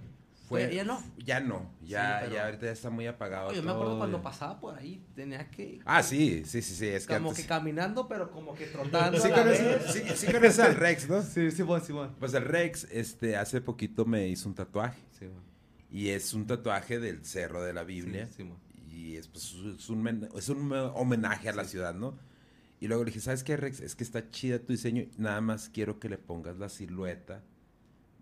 [0.44, 1.02] Fue, Ya no.
[1.18, 1.72] Ya no.
[1.82, 3.50] Ya, Sí, pero- ya ahorita ya está muy apagado.
[3.50, 4.24] No, yo me acuerdo todo, cuando ya.
[4.24, 5.80] pasaba por ahí, tenía que...
[5.86, 6.88] Ah, sí, sí, sí, sí.
[6.88, 9.20] Es que como antes- que caminando, pero como que trotando.
[9.20, 11.22] Sí conoces, sí, sí conoces al Rex, ¿no?
[11.22, 12.16] Sí, Simón, Simón.
[12.20, 15.02] Pues el Rex, este, hace poquito me hizo un tatuaje.
[15.18, 15.42] Simón.
[15.90, 18.26] Y es un tatuaje del Cerro de la Biblia.
[18.28, 18.58] Sí, Simón.
[18.90, 22.18] Y es, pues, es, un, es un homenaje a la ciudad, ¿no?
[22.82, 23.80] Y luego le dije, ¿sabes qué, Rex?
[23.80, 25.06] Es que está chida tu diseño.
[25.18, 27.42] Nada más quiero que le pongas la silueta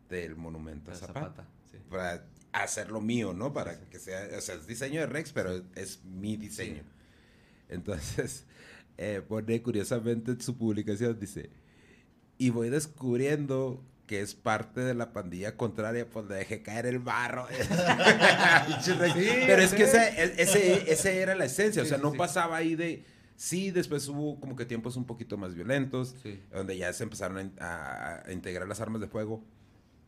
[0.07, 1.19] del monumento a Zapata.
[1.19, 1.60] Zapata, sí.
[1.91, 3.53] Para hacer lo mío, ¿no?
[3.53, 6.81] Para Sí, que sea, o sea, es diseño de Rex, pero es mi diseño.
[7.69, 8.45] Entonces,
[8.97, 11.51] eh, pone curiosamente en su publicación, dice,
[12.39, 16.99] y voy descubriendo que es parte de la pandilla contraria, pues le dejé caer el
[16.99, 17.47] barro.
[19.47, 19.97] Pero es que sí.
[19.97, 23.05] ese, ese, ese era la esencia, o sea, no pasaba ahí de...
[23.37, 26.15] Sí, después hubo como que tiempos un poquito más violentos,
[26.51, 29.43] donde ya se empezaron a in- a, a integrar las armas de fuego,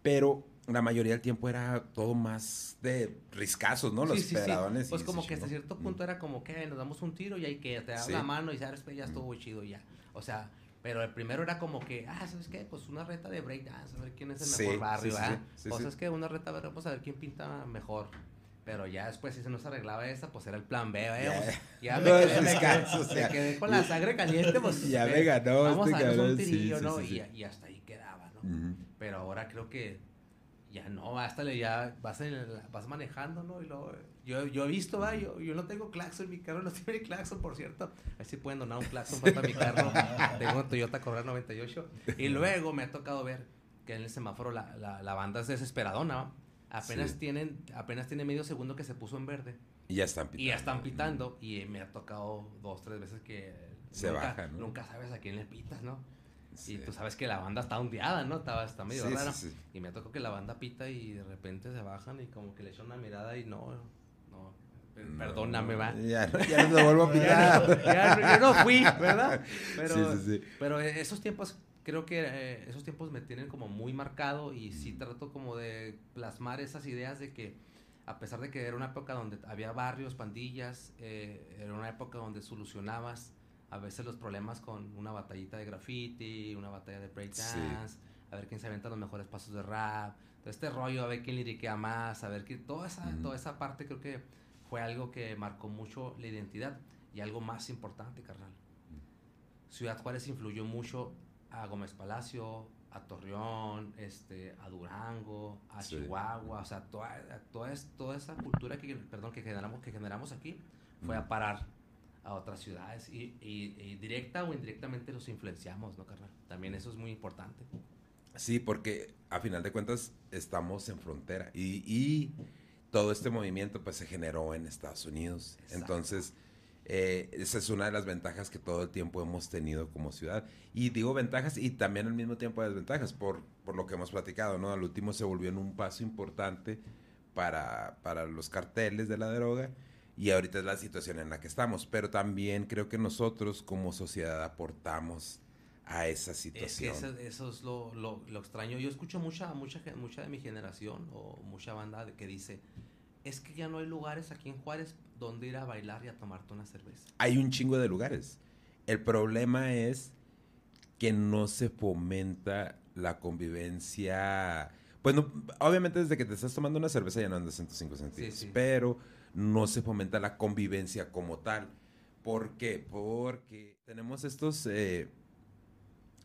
[0.04, 4.06] pero la mayoría del tiempo era todo más de riscazos, ¿no?
[4.06, 4.52] Los Sí, sí.
[4.90, 7.58] Pues como que hasta cierto punto era como que nos damos un tiro y hay
[7.58, 8.12] que te da Sí.
[8.14, 9.82] la mano y sabes, pues ya estuvo chido ya.
[10.14, 10.50] O sea,
[10.82, 12.66] pero el primero era como que, ah, ¿sabes qué?
[12.70, 15.40] Pues una reta de breakdance, a ver quién es el mejor barrio, ¿verdad?
[15.70, 18.10] o sea, es que una reta, ver, vamos a ver quién pinta mejor.
[18.66, 21.30] Pero ya después, si se nos arreglaba esa, pues era el plan B, ¿eh?
[21.82, 21.98] Ya.
[21.98, 24.88] Ya me quedé, me, quedé, me quedé con la sangre caliente, pues.
[24.90, 27.02] Ya eh, me ganó Vamos este a cabrón, un tirillo, ¿no?
[27.02, 28.50] Y, y hasta ahí quedaba, ¿no?
[28.50, 28.76] Ujú.
[29.00, 30.00] Pero ahora creo que
[30.74, 33.62] ya no, hasta le ya vas, en el- vas manejando, ¿no?
[33.62, 33.94] Y luego,
[34.26, 35.16] yo, yo he visto, ¿va?
[35.16, 37.94] Yo, yo no tengo claxon, mi carro no tiene claxon, por cierto.
[38.20, 39.92] Ahí sí pueden donar un claxon para mi carro.
[40.40, 41.88] tengo un Toyota Corolla 98.
[42.18, 43.46] Y luego me ha tocado ver
[43.86, 46.32] que en el semáforo la, la, la banda es desesperadona, ¿va?
[46.72, 47.18] Apenas Sí.
[47.20, 49.56] tienen, apenas tiene medio segundo que se puso en verde.
[49.88, 50.42] Y ya están pitando.
[50.44, 51.38] Y ya están pitando.
[51.40, 53.54] Y me ha tocado dos, tres veces que
[53.92, 54.58] Se nunca, baja, ¿no?
[54.58, 56.00] nunca sabes a quién le pitas, ¿no?
[56.56, 56.76] Sí.
[56.76, 58.38] Y tú sabes que la banda está ondeada, ¿no?
[58.38, 59.32] Está, está medio Sí, rara.
[59.32, 59.54] sí.
[59.74, 62.64] Y me tocó que la banda pita y de repente se bajan y como que
[62.64, 63.74] le echan una mirada y no,
[64.32, 64.54] no,
[64.94, 65.94] per- No, perdóname, va.
[65.96, 67.84] Ya, no- ya no te vuelvo a Ya no, pitar.
[67.86, 69.42] ya no- yo no fui, ¿verdad?
[69.76, 70.48] Pero, Sí, sí, sí.
[70.60, 74.72] pero eh, esos tiempos, creo que eh, esos tiempos me tienen como muy marcado y
[74.72, 77.58] sí trato como de plasmar esas ideas de que
[78.06, 82.18] a pesar de que era una época donde había barrios, pandillas, eh, era una época
[82.18, 83.34] donde solucionabas
[83.74, 87.98] a veces los problemas con una batallita de graffiti, una batalla de breakdance,
[88.32, 91.24] a ver quién se aventa los mejores pasos de rap, todo este rollo, a ver
[91.24, 94.22] quién liriquea más, a ver quién, toda esa, toda esa parte creo que
[94.70, 96.78] fue algo que marcó mucho la identidad
[97.16, 98.52] y algo más importante, carnal.
[99.70, 101.12] Ciudad Juárez influyó mucho
[101.50, 105.96] a Gómez Palacio, a Torreón, este, a Durango, a Sí.
[105.98, 110.60] Chihuahua, o sea, toda, toda, toda esa cultura que, perdón, que generamos, que generamos aquí
[111.04, 111.66] fue a parar
[112.24, 116.30] a otras ciudades y, y- y directa o indirectamente los influenciamos, ¿no, carnal?
[116.48, 117.64] También eso es muy importante.
[118.36, 122.34] Sí, porque a final de cuentas estamos en frontera y, y
[122.92, 125.58] todo este movimiento pues se generó en Estados Unidos.
[125.64, 125.76] Exacto.
[125.78, 126.34] Entonces,
[126.86, 130.46] eh, esa es una de las ventajas que todo el tiempo hemos tenido como ciudad.
[130.74, 134.58] Y digo ventajas y también al mismo tiempo desventajas por, por lo que hemos platicado,
[134.58, 134.72] ¿no?
[134.72, 136.80] Al último se volvió en un paso importante
[137.34, 139.70] para, para los carteles de la droga
[140.18, 141.86] y ahorita es la situación en la que estamos.
[141.86, 145.40] Pero también creo que nosotros como sociedad aportamos
[145.86, 146.96] a esa Es que situación.
[146.96, 148.78] eso, eso es lo, lo, lo extraño.
[148.78, 152.62] Yo escucho mucha, mucha, mucha de mi generación o mucha banda que dice,
[153.24, 156.18] es que ya no hay lugares aquí en Juárez donde ir a bailar y a
[156.18, 157.04] tomarte una cerveza.
[157.18, 158.40] hay un chingo de lugares.
[158.88, 160.12] El problema es
[161.00, 164.72] que no se fomenta la convivencia.
[165.02, 167.78] Pues no, obviamente desde que te estás tomando una cerveza ya no andas en tus
[167.78, 168.50] cinco sentidos, sí.
[168.54, 168.98] pero
[169.34, 171.70] no se fomenta la convivencia como tal.
[172.24, 172.86] ¿Por qué?
[172.90, 175.08] Porque tenemos estos, eh,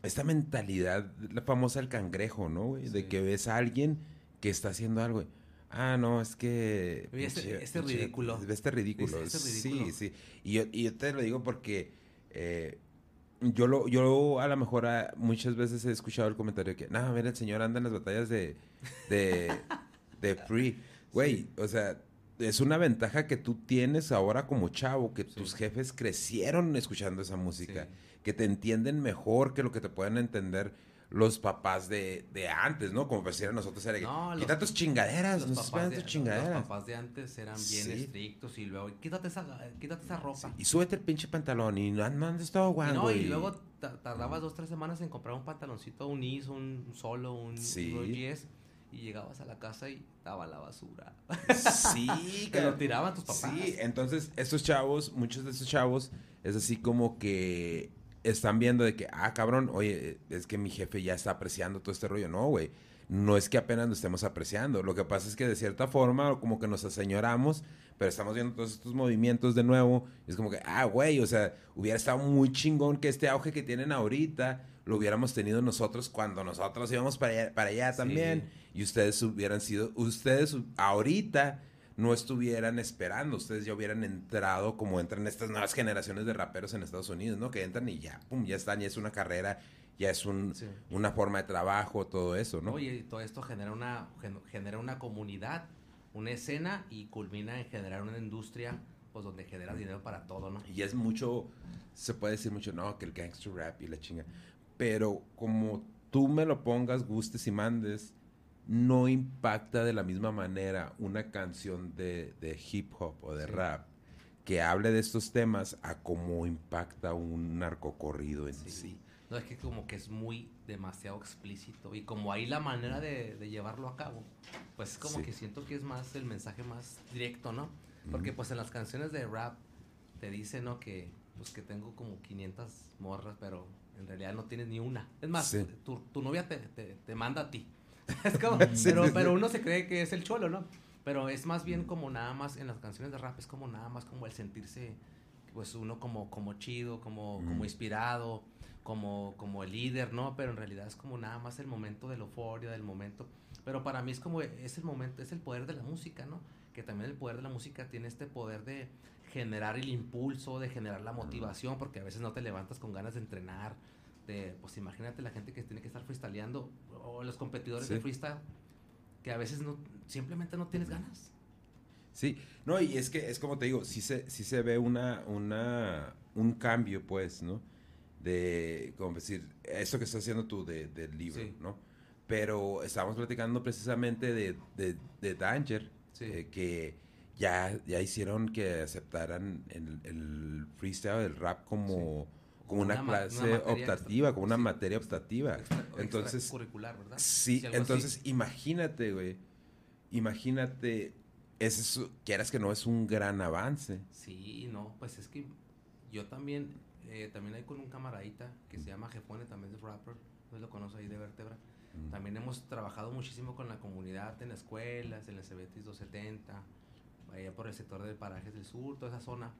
[0.03, 2.65] esta mentalidad, la famosa el cangrejo, ¿no?
[2.67, 2.87] güey?
[2.89, 3.99] De que ves a alguien
[4.39, 5.25] que está haciendo algo.
[5.71, 7.09] Ah, no, es que...
[7.11, 8.39] Este- pinche- este pinche- ridículo.
[8.47, 9.21] Este ridículo.
[9.21, 9.85] Este ridículo.
[9.85, 10.13] Sí, sí.
[10.43, 11.91] Y yo, y yo te lo digo porque
[12.31, 12.79] eh,
[13.41, 17.11] yo lo, yo a lo mejor ah, muchas veces he escuchado el comentario que, no,
[17.13, 18.55] mira, el señor anda en las batallas de,
[19.09, 19.51] de,
[20.21, 20.79] de free.
[21.13, 22.01] Güey, o sea,
[22.39, 25.35] es una ventaja que tú tienes ahora como chavo, que Sí.
[25.35, 28.19] tus jefes crecieron escuchando esa música, Sí.
[28.23, 30.73] que te entienden mejor que lo que te pueden entender
[31.11, 33.07] los papás de, de antes, ¿no?
[33.07, 36.03] Como decían nosotros, era que, No, los- quita tus chingaderas, Los no papás, de, tus
[36.03, 36.61] los chingaderas.
[36.61, 37.91] papás de antes eran bien Sí.
[37.93, 39.43] estrictos y luego, quítate esa,
[39.79, 40.53] quítate esa ropa.
[40.59, 42.93] Y súbete el pinche pantalón y no, no andes todo guango.
[43.05, 46.53] no, y y- luego ta- tardabas dos, tres semanas en comprar un pantaloncito, un ISO,
[46.53, 48.45] un solo, un, un yes,
[48.91, 51.13] y llegabas a la casa y estaba la basura.
[51.93, 53.51] Sí, Te lo tiraban tus papás.
[53.51, 56.11] Sí, entonces estos chavos, muchos de estos chavos,
[56.43, 57.91] es así como que
[58.23, 61.91] están viendo de que, ah, cabrón, oye, es que mi jefe ya está apreciando todo
[61.91, 62.27] este rollo.
[62.29, 62.71] No, güey,
[63.07, 64.83] no es que apenas lo estemos apreciando.
[64.83, 67.63] Lo que pasa es que de cierta forma, como que nos aseñoramos,
[67.97, 70.07] pero estamos viendo todos estos movimientos de nuevo.
[70.27, 73.63] Es como que, ah, güey, o sea, hubiera estado muy chingón que este auge que
[73.63, 77.97] tienen ahorita lo hubiéramos tenido nosotros cuando nosotros íbamos para allá, para allá Sí.
[77.97, 78.49] también.
[78.73, 81.61] Y ustedes hubieran sido, ustedes ahorita
[81.97, 86.81] no estuvieran esperando, ustedes ya hubieran entrado como entran estas nuevas generaciones de raperos en
[86.83, 87.51] Estados Unidos, ¿no?
[87.51, 89.59] Que entran y ya, pum, ya están, ya es una carrera,
[89.97, 90.65] ya es un, Sí.
[90.91, 92.71] una forma de trabajo, todo eso, ¿no?
[92.73, 95.65] Oye, y todo esto genera una, gen- genera una comunidad,
[96.13, 98.79] una escena y culmina en generar una industria
[99.11, 100.61] pues donde genera dinero para todo, ¿no?
[100.73, 101.47] Y es mucho,
[101.95, 104.23] se puede decir mucho, no, que el gangster rap y la chinga.
[104.79, 108.13] Pero como tú me lo pongas, gustes y mandes,
[108.65, 113.51] no impacta de la misma manera una canción de, de hip hop o de Sí.
[113.51, 113.87] rap
[114.45, 118.71] que hable de estos temas a cómo impacta un narcocorrido en sí.
[118.71, 118.99] Sí.
[119.29, 123.35] No, es que como que es muy demasiado explícito y como ahí la manera de,
[123.35, 124.23] de llevarlo a cabo,
[124.77, 125.23] pues como Sí.
[125.23, 127.67] que siento que es más el mensaje más directo, ¿no?
[128.09, 129.57] Porque pues en las canciones de rap
[130.21, 130.79] te dicen, ¿no?
[130.79, 133.67] Que pues que tengo como 500 morras, pero
[133.99, 135.07] en realidad no tienes ni una.
[135.21, 135.65] Es más, Sí.
[135.85, 137.67] tu, tu novia te, te, te manda a ti.
[138.23, 140.63] es como, Sí, pero, sí, pero uno se cree que es el cholo, ¿no?
[141.03, 143.89] Pero es más bien como nada más, en las canciones de rap es como nada
[143.89, 144.93] más como el sentirse,
[145.53, 147.63] pues uno como, como chido, como, como Mm.
[147.63, 148.43] inspirado,
[148.83, 150.35] como, como el líder, ¿no?
[150.35, 153.27] Pero en realidad es como nada más el momento de la euforia, del momento.
[153.65, 156.39] Pero para mí es como, es el momento, es el poder de la música, ¿no?
[156.73, 158.87] Que también el poder de la música tiene este poder de
[159.31, 163.13] generar el impulso, de generar la motivación, porque a veces no te levantas con ganas
[163.13, 163.75] de entrenar,
[164.27, 166.71] de, pues imagínate la gente que tiene que estar freestyleando,
[167.03, 167.93] o los competidores Sí.
[167.95, 168.35] de freestyle,
[169.23, 171.31] que a veces no, simplemente no tienes ganas.
[172.13, 175.23] Sí, no, y es que es como te digo, sí se, sí se ve una,
[175.27, 177.61] una, un cambio, pues, ¿no?
[178.21, 181.55] De, como decir, esto que estás haciendo tú de- del libro, Sí.
[181.61, 181.77] ¿no?
[182.27, 186.25] Pero estábamos platicando precisamente de, de, de Danger, Sí.
[186.25, 186.95] eh, que
[187.39, 192.27] ya, ya hicieron que aceptaran el, el freestyle, el rap como,
[192.67, 194.61] como una, clase una optativa, extra- como una sí.
[194.61, 195.57] materia optativa.
[195.57, 197.17] Extra- Entonces, curricular, ¿verdad?
[197.17, 197.75] Sí, así.
[197.75, 199.37] entonces imagínate, güey.
[200.11, 201.13] Imagínate,
[201.59, 203.99] ese es, quieras que no es un gran avance.
[204.11, 205.45] Sí, no, pues es que
[206.11, 206.73] yo también,
[207.07, 210.15] eh, también hay con un camaradita que se llama Jefone, también es rapper,
[210.51, 211.57] no lo conoce ahí de Vértebra.
[211.95, 212.09] Mm.
[212.11, 216.63] También hemos trabajado muchísimo con la comunidad en escuelas, en el CBT 270,
[217.33, 219.51] allá por el sector de Parajes del Sur, toda esa zona.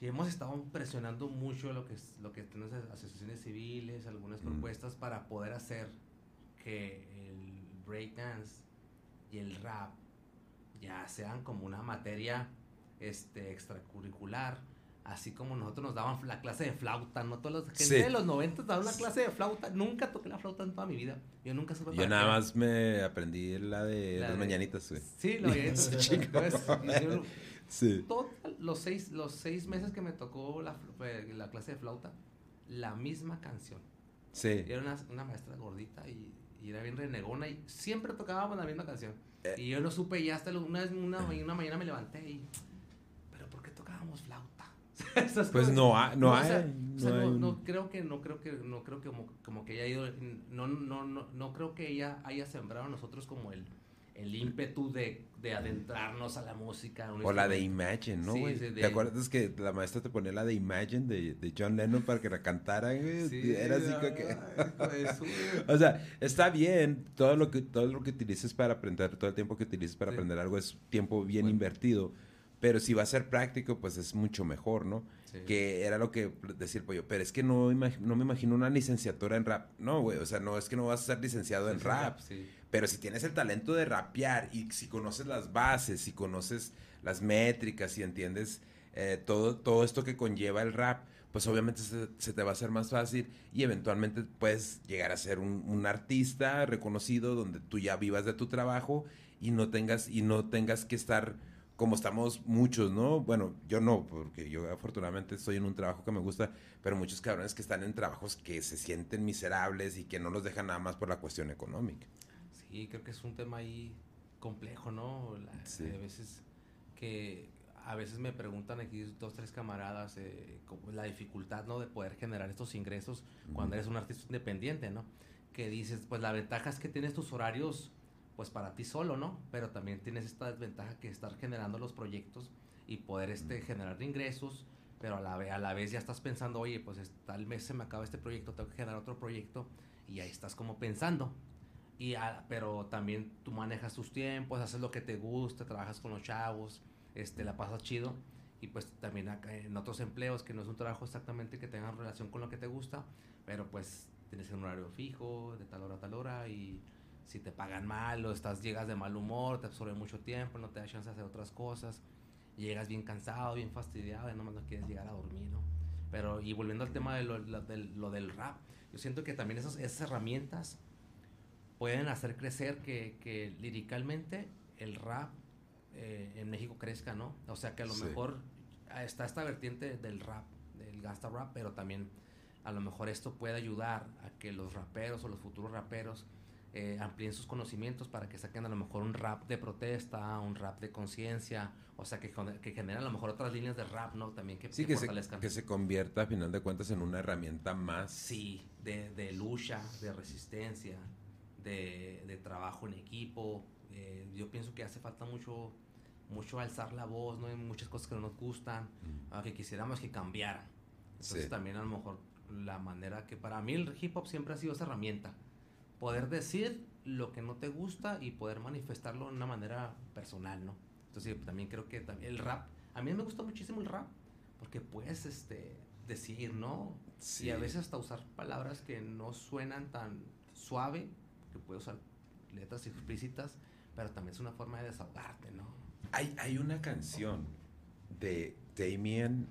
[0.00, 4.42] Y hemos estado presionando mucho lo que es, lo que tenemos as- asociaciones civiles, algunas
[4.42, 4.46] Mm.
[4.48, 5.88] propuestas para poder hacer
[6.62, 8.62] que el breakdance
[9.30, 9.90] y el rap
[10.80, 12.48] ya sean como una materia
[13.00, 14.58] este extracurricular,
[15.06, 17.94] así como nosotros nos daban la clase de flauta, no todos los gente Sí.
[17.94, 20.96] de los 90 daban una clase de flauta, nunca toqué la flauta en toda mi
[20.96, 21.18] vida.
[21.44, 25.02] Yo nunca supe Yo nada más me aprendí la de La las mañanitas, güey.
[25.18, 27.22] Sí, lo y yo-
[27.68, 28.04] Sí.
[28.60, 30.76] los seis, los seis meses que me tocó la,
[31.34, 32.12] la clase de flauta,
[32.68, 33.80] la misma canción.
[34.32, 34.48] Sí.
[34.68, 38.84] Era una, una maestra gordita y, y era bien renegona y siempre tocábamos la misma
[38.84, 39.14] canción.
[39.44, 39.54] Eh.
[39.58, 42.44] Y yo no supe y hasta lo- una, una, una mañana me levanté y...
[43.32, 44.55] ¿Pero por qué tocábamos flauta?
[45.52, 46.74] Pues no, ha- no o sea, hay.
[46.96, 49.64] o sea, no hay no creo que, no creo que, no creo que como, como
[49.64, 50.06] que haya ido,
[50.50, 53.66] no, no, no, no creo que ella haya sembrado a nosotros como el,
[54.14, 57.12] el ímpetu de, de adentrarnos a la música.
[57.22, 57.58] O la de.
[57.60, 58.54] Imagine, ¿no, Sí, güey?
[58.54, 61.76] sí, ¿Te de- acuerdas que la maestra te ponía la de Imagine de, de John
[61.76, 63.28] Lennon para que la cantaran, güey?
[63.28, 64.36] Sí, Era así que...
[64.78, 69.14] ay, de O sea, está bien, todo lo que todo lo que utilices para aprender,
[69.16, 70.14] todo el tiempo que utilices para Sí.
[70.16, 71.52] aprender algo es tiempo bien Bueno.
[71.54, 72.12] invertido,
[72.60, 75.04] pero si va a ser práctico, pues es mucho mejor, ¿no?
[75.30, 75.40] Sí.
[75.46, 78.70] Que era lo que decía el pollo, pero es que no, no me imagino una
[78.70, 81.70] licenciatura en rap, no, güey, o sea, no es que no vas a ser licenciado
[81.70, 82.46] en rap, sí.
[82.70, 87.20] pero si tienes el talento de rapear y si conoces las bases, si conoces las
[87.20, 88.62] métricas y entiendes
[88.94, 92.52] eh, todo, todo esto que conlleva el rap, pues obviamente se, se te va a
[92.52, 97.78] hacer más fácil y eventualmente puedes llegar a ser un, un artista reconocido donde tú
[97.78, 99.04] ya vivas de tu trabajo
[99.38, 101.36] y no tengas, y no tengas que estar
[101.76, 103.20] como estamos muchos, ¿no?
[103.20, 107.20] Bueno, yo no, porque yo afortunadamente estoy en un trabajo que me gusta, pero muchos
[107.20, 110.78] cabrones que están en trabajos que se sienten miserables y que no los dejan nada
[110.78, 112.06] más por la cuestión económica.
[112.70, 113.94] Sí, creo que es un tema ahí
[114.40, 115.36] complejo, ¿no?
[115.38, 115.84] La- Sí.
[115.84, 116.42] A veces
[116.94, 117.50] que
[117.84, 121.78] a veces me preguntan aquí dos tres camaradas eh, como la dificultad, ¿no?
[121.78, 125.04] De poder generar estos ingresos cuando eres un artista independiente, ¿no?
[125.52, 127.92] Que dices, pues la ventaja es que tienes tus horarios,
[128.36, 129.38] pues para ti solo, ¿no?
[129.50, 132.50] Pero también tienes esta desventaja que estar generando los proyectos
[132.86, 134.66] y poder este generar ingresos,
[135.00, 137.74] pero a la, a la vez ya estás pensando, oye, pues es- tal mes se
[137.74, 139.66] me acaba este proyecto, tengo que generar otro proyecto
[140.08, 141.32] y ahí estás como pensando.
[141.98, 146.10] Y a- pero también tú manejas tus tiempos, haces lo que te gusta, trabajas con
[146.12, 146.82] los chavos,
[147.14, 148.14] este, la pasas chido.
[148.60, 151.90] Y pues también acá en otros empleos, que no es un trabajo exactamente que tenga
[151.90, 153.04] relación con lo que te gusta,
[153.44, 156.80] pero pues tienes un horario fijo, de tal hora a tal hora, y
[157.26, 160.68] si te pagan mal o estás, llegas de mal humor, te absorbe mucho tiempo, no
[160.70, 162.02] te da chance de hacer otras cosas,
[162.56, 165.60] llegas bien cansado, bien fastidiado, y nomás no quieres llegar a dormir, ¿no?
[166.10, 168.56] Pero, y volviendo al tema de lo, lo del, lo del rap,
[168.92, 170.78] yo siento que también esas, esas herramientas
[171.78, 175.30] pueden hacer crecer que, que liricalmente el rap
[175.94, 177.34] eh, en México crezca, ¿no?
[177.48, 178.04] O sea que a lo Sí.
[178.04, 178.38] mejor
[179.04, 180.44] está esta vertiente del rap,
[180.78, 182.08] del gangsta rap, pero también
[182.64, 186.24] a lo mejor esto puede ayudar a que los raperos o los futuros raperos
[186.74, 190.54] eh, amplíen sus conocimientos para que saquen a lo mejor un rap de protesta, un
[190.54, 194.14] rap de conciencia, o sea que, que generen a lo mejor otras líneas de rap,
[194.14, 194.30] ¿no?
[194.32, 197.18] También que, Sí, que que se, que se convierta a final de cuentas en una
[197.20, 198.10] herramienta más.
[198.12, 200.98] Sí, de, de lucha, de resistencia,
[201.62, 203.64] de, de trabajo en equipo.
[203.92, 205.72] Eh, yo pienso que hace falta mucho,
[206.28, 207.46] mucho alzar la voz, ¿no?
[207.46, 209.32] Hay muchas cosas que no nos gustan, Mm.
[209.32, 210.66] aunque quisiéramos que cambiaran.
[211.12, 211.48] Entonces Sí.
[211.50, 212.20] también a lo mejor
[212.50, 215.32] la manera que para mí el hip hop siempre ha sido esa herramienta.
[215.98, 220.74] Poder decir lo que no te gusta y poder manifestarlo de una manera personal, ¿no?
[221.08, 224.06] Entonces también creo que también el rap, a mí me gusta muchísimo el rap,
[224.58, 225.76] porque puedes este,
[226.06, 226.96] decir, ¿no?
[227.18, 227.46] Sí.
[227.46, 230.22] Y a veces hasta usar palabras que no suenan tan
[230.52, 231.08] suave,
[231.52, 231.98] que puedes usar
[232.54, 233.56] letras explícitas,
[233.94, 235.64] pero también es una forma de desahogarte, ¿no?
[236.12, 237.46] Hay, hay una canción
[238.20, 239.46] de Damien.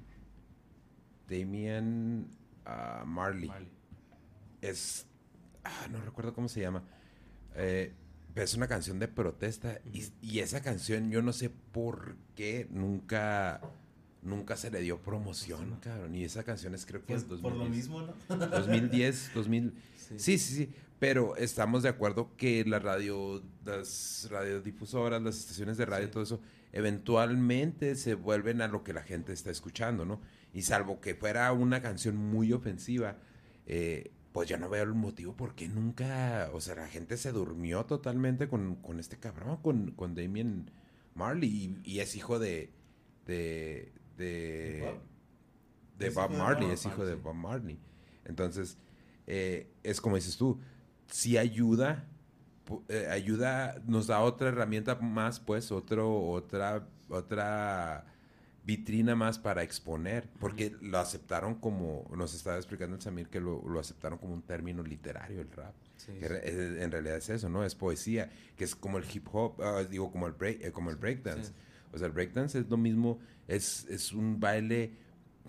[1.28, 2.28] Damien
[2.66, 3.48] ah, Marley.
[3.48, 3.68] Vale.
[4.62, 5.08] Es.
[5.66, 6.84] Ah, no recuerdo cómo se llama.
[7.56, 7.92] Eh,
[8.36, 13.62] es una canción de protesta y, y esa canción yo no sé por qué nunca
[14.22, 16.16] nunca se le dio promoción, cabrón.
[16.16, 17.42] Y esa canción es creo que Pues es 2010.
[17.54, 18.48] por lo mismo, ¿no?
[18.48, 19.74] 2010, 2000.
[19.96, 20.16] Sí.
[20.20, 20.70] Sí, sí, sí.
[20.98, 26.12] Pero estamos de acuerdo que la radio, las radiodifusoras, las estaciones de radio, Sí.
[26.12, 26.42] todo eso,
[26.74, 30.22] eventualmente se vuelven a lo que la gente está escuchando, ¿no?
[30.54, 33.18] Y salvo que fuera una canción muy ofensiva,
[33.68, 37.32] eh, pues yo no veo el motivo por qué nunca, o sea, la gente se
[37.32, 40.70] durmió totalmente con, con este cabrón, con, con Damien
[41.14, 41.50] Marley,
[41.86, 42.70] y, y es hijo de,
[43.26, 45.00] de, de,
[45.98, 46.32] ¿De Bob?
[46.32, 47.16] Marley, es hijo de.
[47.16, 47.80] Bob Marley.
[48.26, 48.78] Entonces,
[49.26, 50.60] eh, es como dices tú,
[51.08, 52.04] si ayuda,
[52.90, 58.06] eh, ayuda, nos da otra herramienta más, pues, otro, otra, otra
[58.66, 63.62] vitrina más para exponer, porque lo aceptaron como, nos estaba explicando el Samir que lo,
[63.68, 65.74] lo aceptaron como un término literario el rap.
[65.98, 67.64] Sí, Que re- eh, en realidad es eso, ¿no?
[67.64, 70.90] Es poesía, que es como el hip hop, ah, digo, como el break, eh, como
[70.90, 71.50] el breakdance.
[71.50, 71.54] Sí.
[71.94, 74.92] O sea, el breakdance es lo mismo, es, es un baile,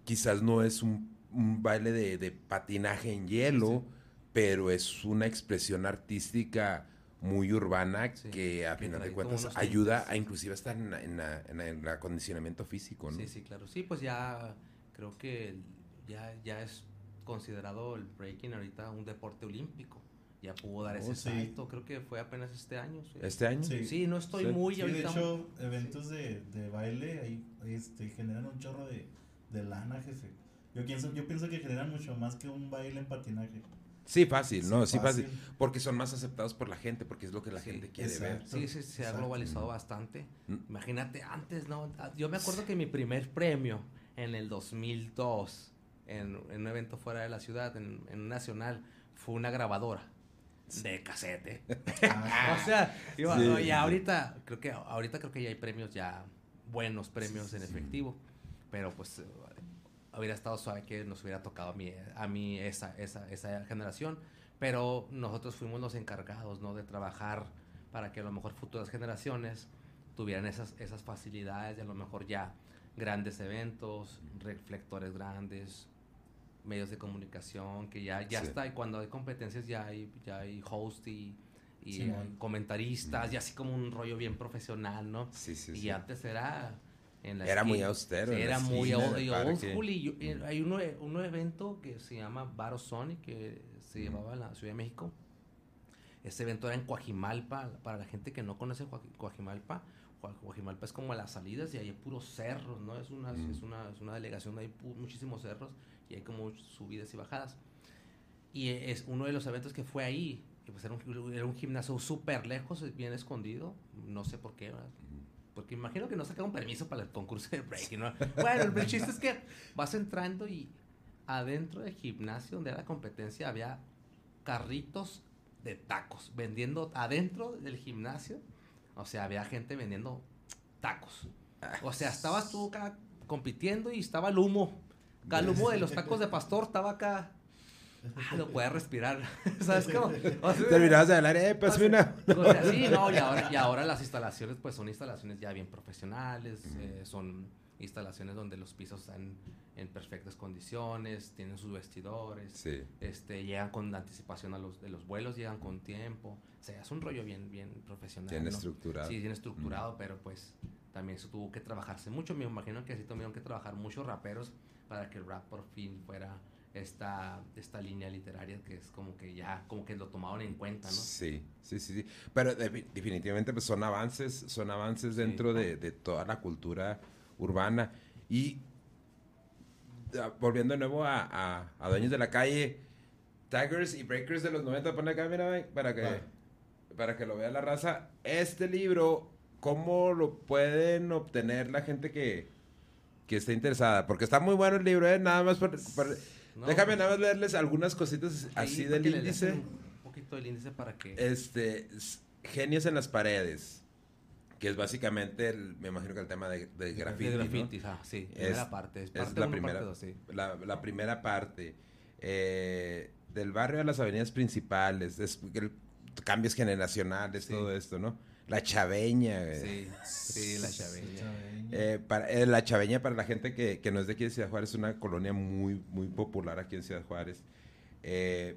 [0.04, 3.82] quizás no es un, un baile de, de patinaje en hielo,
[4.32, 6.86] pero es una expresión artística
[7.20, 11.60] muy urbana Sí, que a final de cuentas ayuda a inclusive hasta en, en, en
[11.60, 13.16] en el acondicionamiento físico, ¿no?
[13.16, 13.66] Sí, sí, claro.
[13.66, 14.54] Sí, pues ya
[14.92, 15.56] creo que
[16.06, 16.84] ya, ya es
[17.24, 20.00] considerado el breaking ahorita un deporte olímpico.
[20.42, 21.22] Ya pudo dar Oh, ese sí.
[21.30, 23.02] salto, creo que fue apenas este año.
[23.02, 23.64] Sí, ¿Este año?
[23.64, 23.84] Sí.
[23.86, 24.52] Sí, no estoy Sí.
[24.52, 25.10] muy Sí, de ahorita.
[25.10, 29.08] hecho, eventos de, de baile ahí este, generan un chorro de,
[29.50, 30.28] de lana, jefe.
[30.74, 33.62] Yo pienso, yo pienso que generan mucho más que un baile en patinaje.
[34.06, 35.24] Sí, fácil, Sí, no, sí, fácil.
[35.26, 35.40] fácil.
[35.58, 38.10] Porque son más aceptados por la gente, porque es lo que la Sí, gente quiere
[38.12, 38.56] exacto.
[38.56, 38.68] ver.
[38.68, 40.26] Sí, sí, se ha globalizado bastante.
[40.46, 40.54] Mm.
[40.70, 41.92] Imagínate, antes, ¿no?
[41.98, 43.80] Ah, Yo me acuerdo que mi primer premio
[44.16, 45.72] en el 2002,
[46.06, 48.82] en, en un evento fuera de la ciudad, en, en un nacional,
[49.14, 50.08] fue una grabadora
[50.82, 51.62] de casete.
[52.02, 53.40] Ah, o sea, digo, Sí.
[53.46, 56.24] oye, ahorita creo que ahorita creo que ya hay premios ya
[56.70, 58.16] buenos premios en efectivo,
[58.70, 59.20] pero pues
[60.18, 64.18] hubiera estado suave que nos hubiera tocado a mí, a mí esa, esa, esa generación,
[64.58, 66.74] pero nosotros fuimos los encargados, ¿no?
[66.74, 67.46] De trabajar
[67.92, 69.68] para que a lo mejor futuras generaciones
[70.16, 72.54] tuvieran esas, esas facilidades de a lo mejor ya
[72.96, 75.86] grandes eventos, reflectores grandes,
[76.64, 78.46] medios de comunicación, que ya, ya Sí.
[78.46, 81.36] está, y cuando hay competencias ya hay, ya hay host y,
[81.84, 85.28] y hay comentaristas, y así como un rollo bien profesional, ¿no?
[85.32, 85.90] Sí, sí, y sí.
[85.90, 86.74] antes era
[87.26, 87.88] en Era muy esquina.
[87.88, 88.32] austero.
[88.34, 88.88] Sí, era muy
[89.90, 94.34] y yo- eh, hay uno, un evento que se llama Baro Sonic que se llevaba
[94.34, 95.10] en la Ciudad de México.
[96.24, 99.82] Ese evento era en Coajimalpa, para la gente que no conoce Coaji- Coajimalpa,
[100.20, 102.96] Coa- Coajimalpa es como las salidas y hay puros cerros, ¿no?
[102.98, 103.50] Es una, Mm.
[103.50, 105.70] es una, es una delegación hay muchísimos cerros
[106.08, 107.56] y hay como subidas y bajadas.
[108.52, 111.54] Y es uno de los eventos que fue ahí, que pues era un, era un
[111.54, 113.74] gimnasio súper lejos, bien escondido,
[114.06, 114.88] no sé por qué, ¿verdad?
[115.56, 118.12] Porque imagino que no sacaron permiso para el concurso de breaking, ¿no?
[118.36, 119.40] Bueno, el, el chiste es que
[119.74, 120.68] vas entrando y
[121.26, 123.80] adentro del gimnasio donde era la competencia había
[124.44, 125.22] carritos
[125.64, 128.38] de tacos vendiendo adentro del gimnasio.
[128.96, 130.22] O sea, había gente vendiendo
[130.80, 131.26] tacos.
[131.82, 134.82] O sea, estabas tú acá compitiendo y estaba el humo.
[135.24, 137.32] Acá el humo de los tacos de pastor estaba acá.
[138.16, 139.20] Ah, lo puedes respirar.
[139.60, 140.12] ¿Sabes cómo?
[140.42, 142.14] O sea, Terminabas de hablar, eh, pues una.
[142.28, 145.66] o sea, sí, no, y ahora, y ahora las instalaciones pues son instalaciones ya bien
[145.66, 147.48] profesionales, eh, son
[147.78, 149.34] instalaciones donde los pisos están
[149.76, 152.82] en perfectas condiciones, tienen sus vestidores, Sí.
[153.00, 156.90] este, llegan con anticipación a los, de los vuelos, llegan con tiempo, o sea, es
[156.90, 158.30] un rollo bien, bien profesional.
[158.30, 158.48] Bien ¿no?
[158.50, 159.08] estructurado.
[159.08, 160.54] Sí, bien estructurado, pero pues
[160.92, 164.50] también se tuvo que trabajarse mucho, me imagino que así tuvieron que trabajar muchos raperos
[164.88, 166.38] para que el rap por fin fuera
[166.80, 170.88] esta, esta línea literaria que es como que ya, como que lo tomaron en cuenta,
[170.88, 170.94] ¿no?
[170.94, 172.06] Sí, sí, sí, sí.
[172.34, 175.20] Pero de- definitivamente pues, son avances, son avances Sí.
[175.20, 177.00] dentro de, de toda la cultura
[177.38, 177.92] urbana.
[178.28, 178.58] Y
[180.20, 182.80] ah, volviendo de nuevo a, a, a Dueños de la Calle,
[183.48, 186.20] Tigers y Breakers de los 90, pon acá, mira, para que,
[186.96, 188.10] para que lo vea la raza.
[188.24, 192.50] Este libro, ¿cómo lo pueden obtener la gente que,
[193.26, 194.06] que esté interesada?
[194.06, 195.18] Porque está muy bueno el libro, ¿eh?
[195.18, 195.70] Nada más por...
[195.94, 196.16] por-
[196.56, 199.52] No, déjame pues, nada más leerles algunas cositas así del índice.
[199.52, 199.62] Un
[200.02, 201.14] poquito del índice para que...
[201.18, 201.88] Este,
[202.44, 203.82] Genios en las paredes,
[204.58, 207.36] que es básicamente, el, me imagino que el tema de, de graffiti, de ¿no?
[207.44, 209.02] grafitis, ah, sí, Es- primera parte.
[209.02, 210.14] Es, es parte la uno, primera, parte dos, sí.
[210.32, 211.74] la, la primera parte.
[212.20, 215.72] Eh, del barrio a las avenidas principales, es, el-
[216.24, 217.52] cambios generacionales, Sí.
[217.52, 218.18] todo esto, ¿no?
[218.48, 219.60] La chaveña, güey.
[219.60, 221.32] Sí, sí, la chaveña.
[221.72, 224.30] Eh, para, eh, la chaveña, para la gente que, que no es de aquí de
[224.30, 227.42] Ciudad Juárez, es una colonia muy, muy popular aquí en Ciudad Juárez.
[228.04, 228.56] Eh,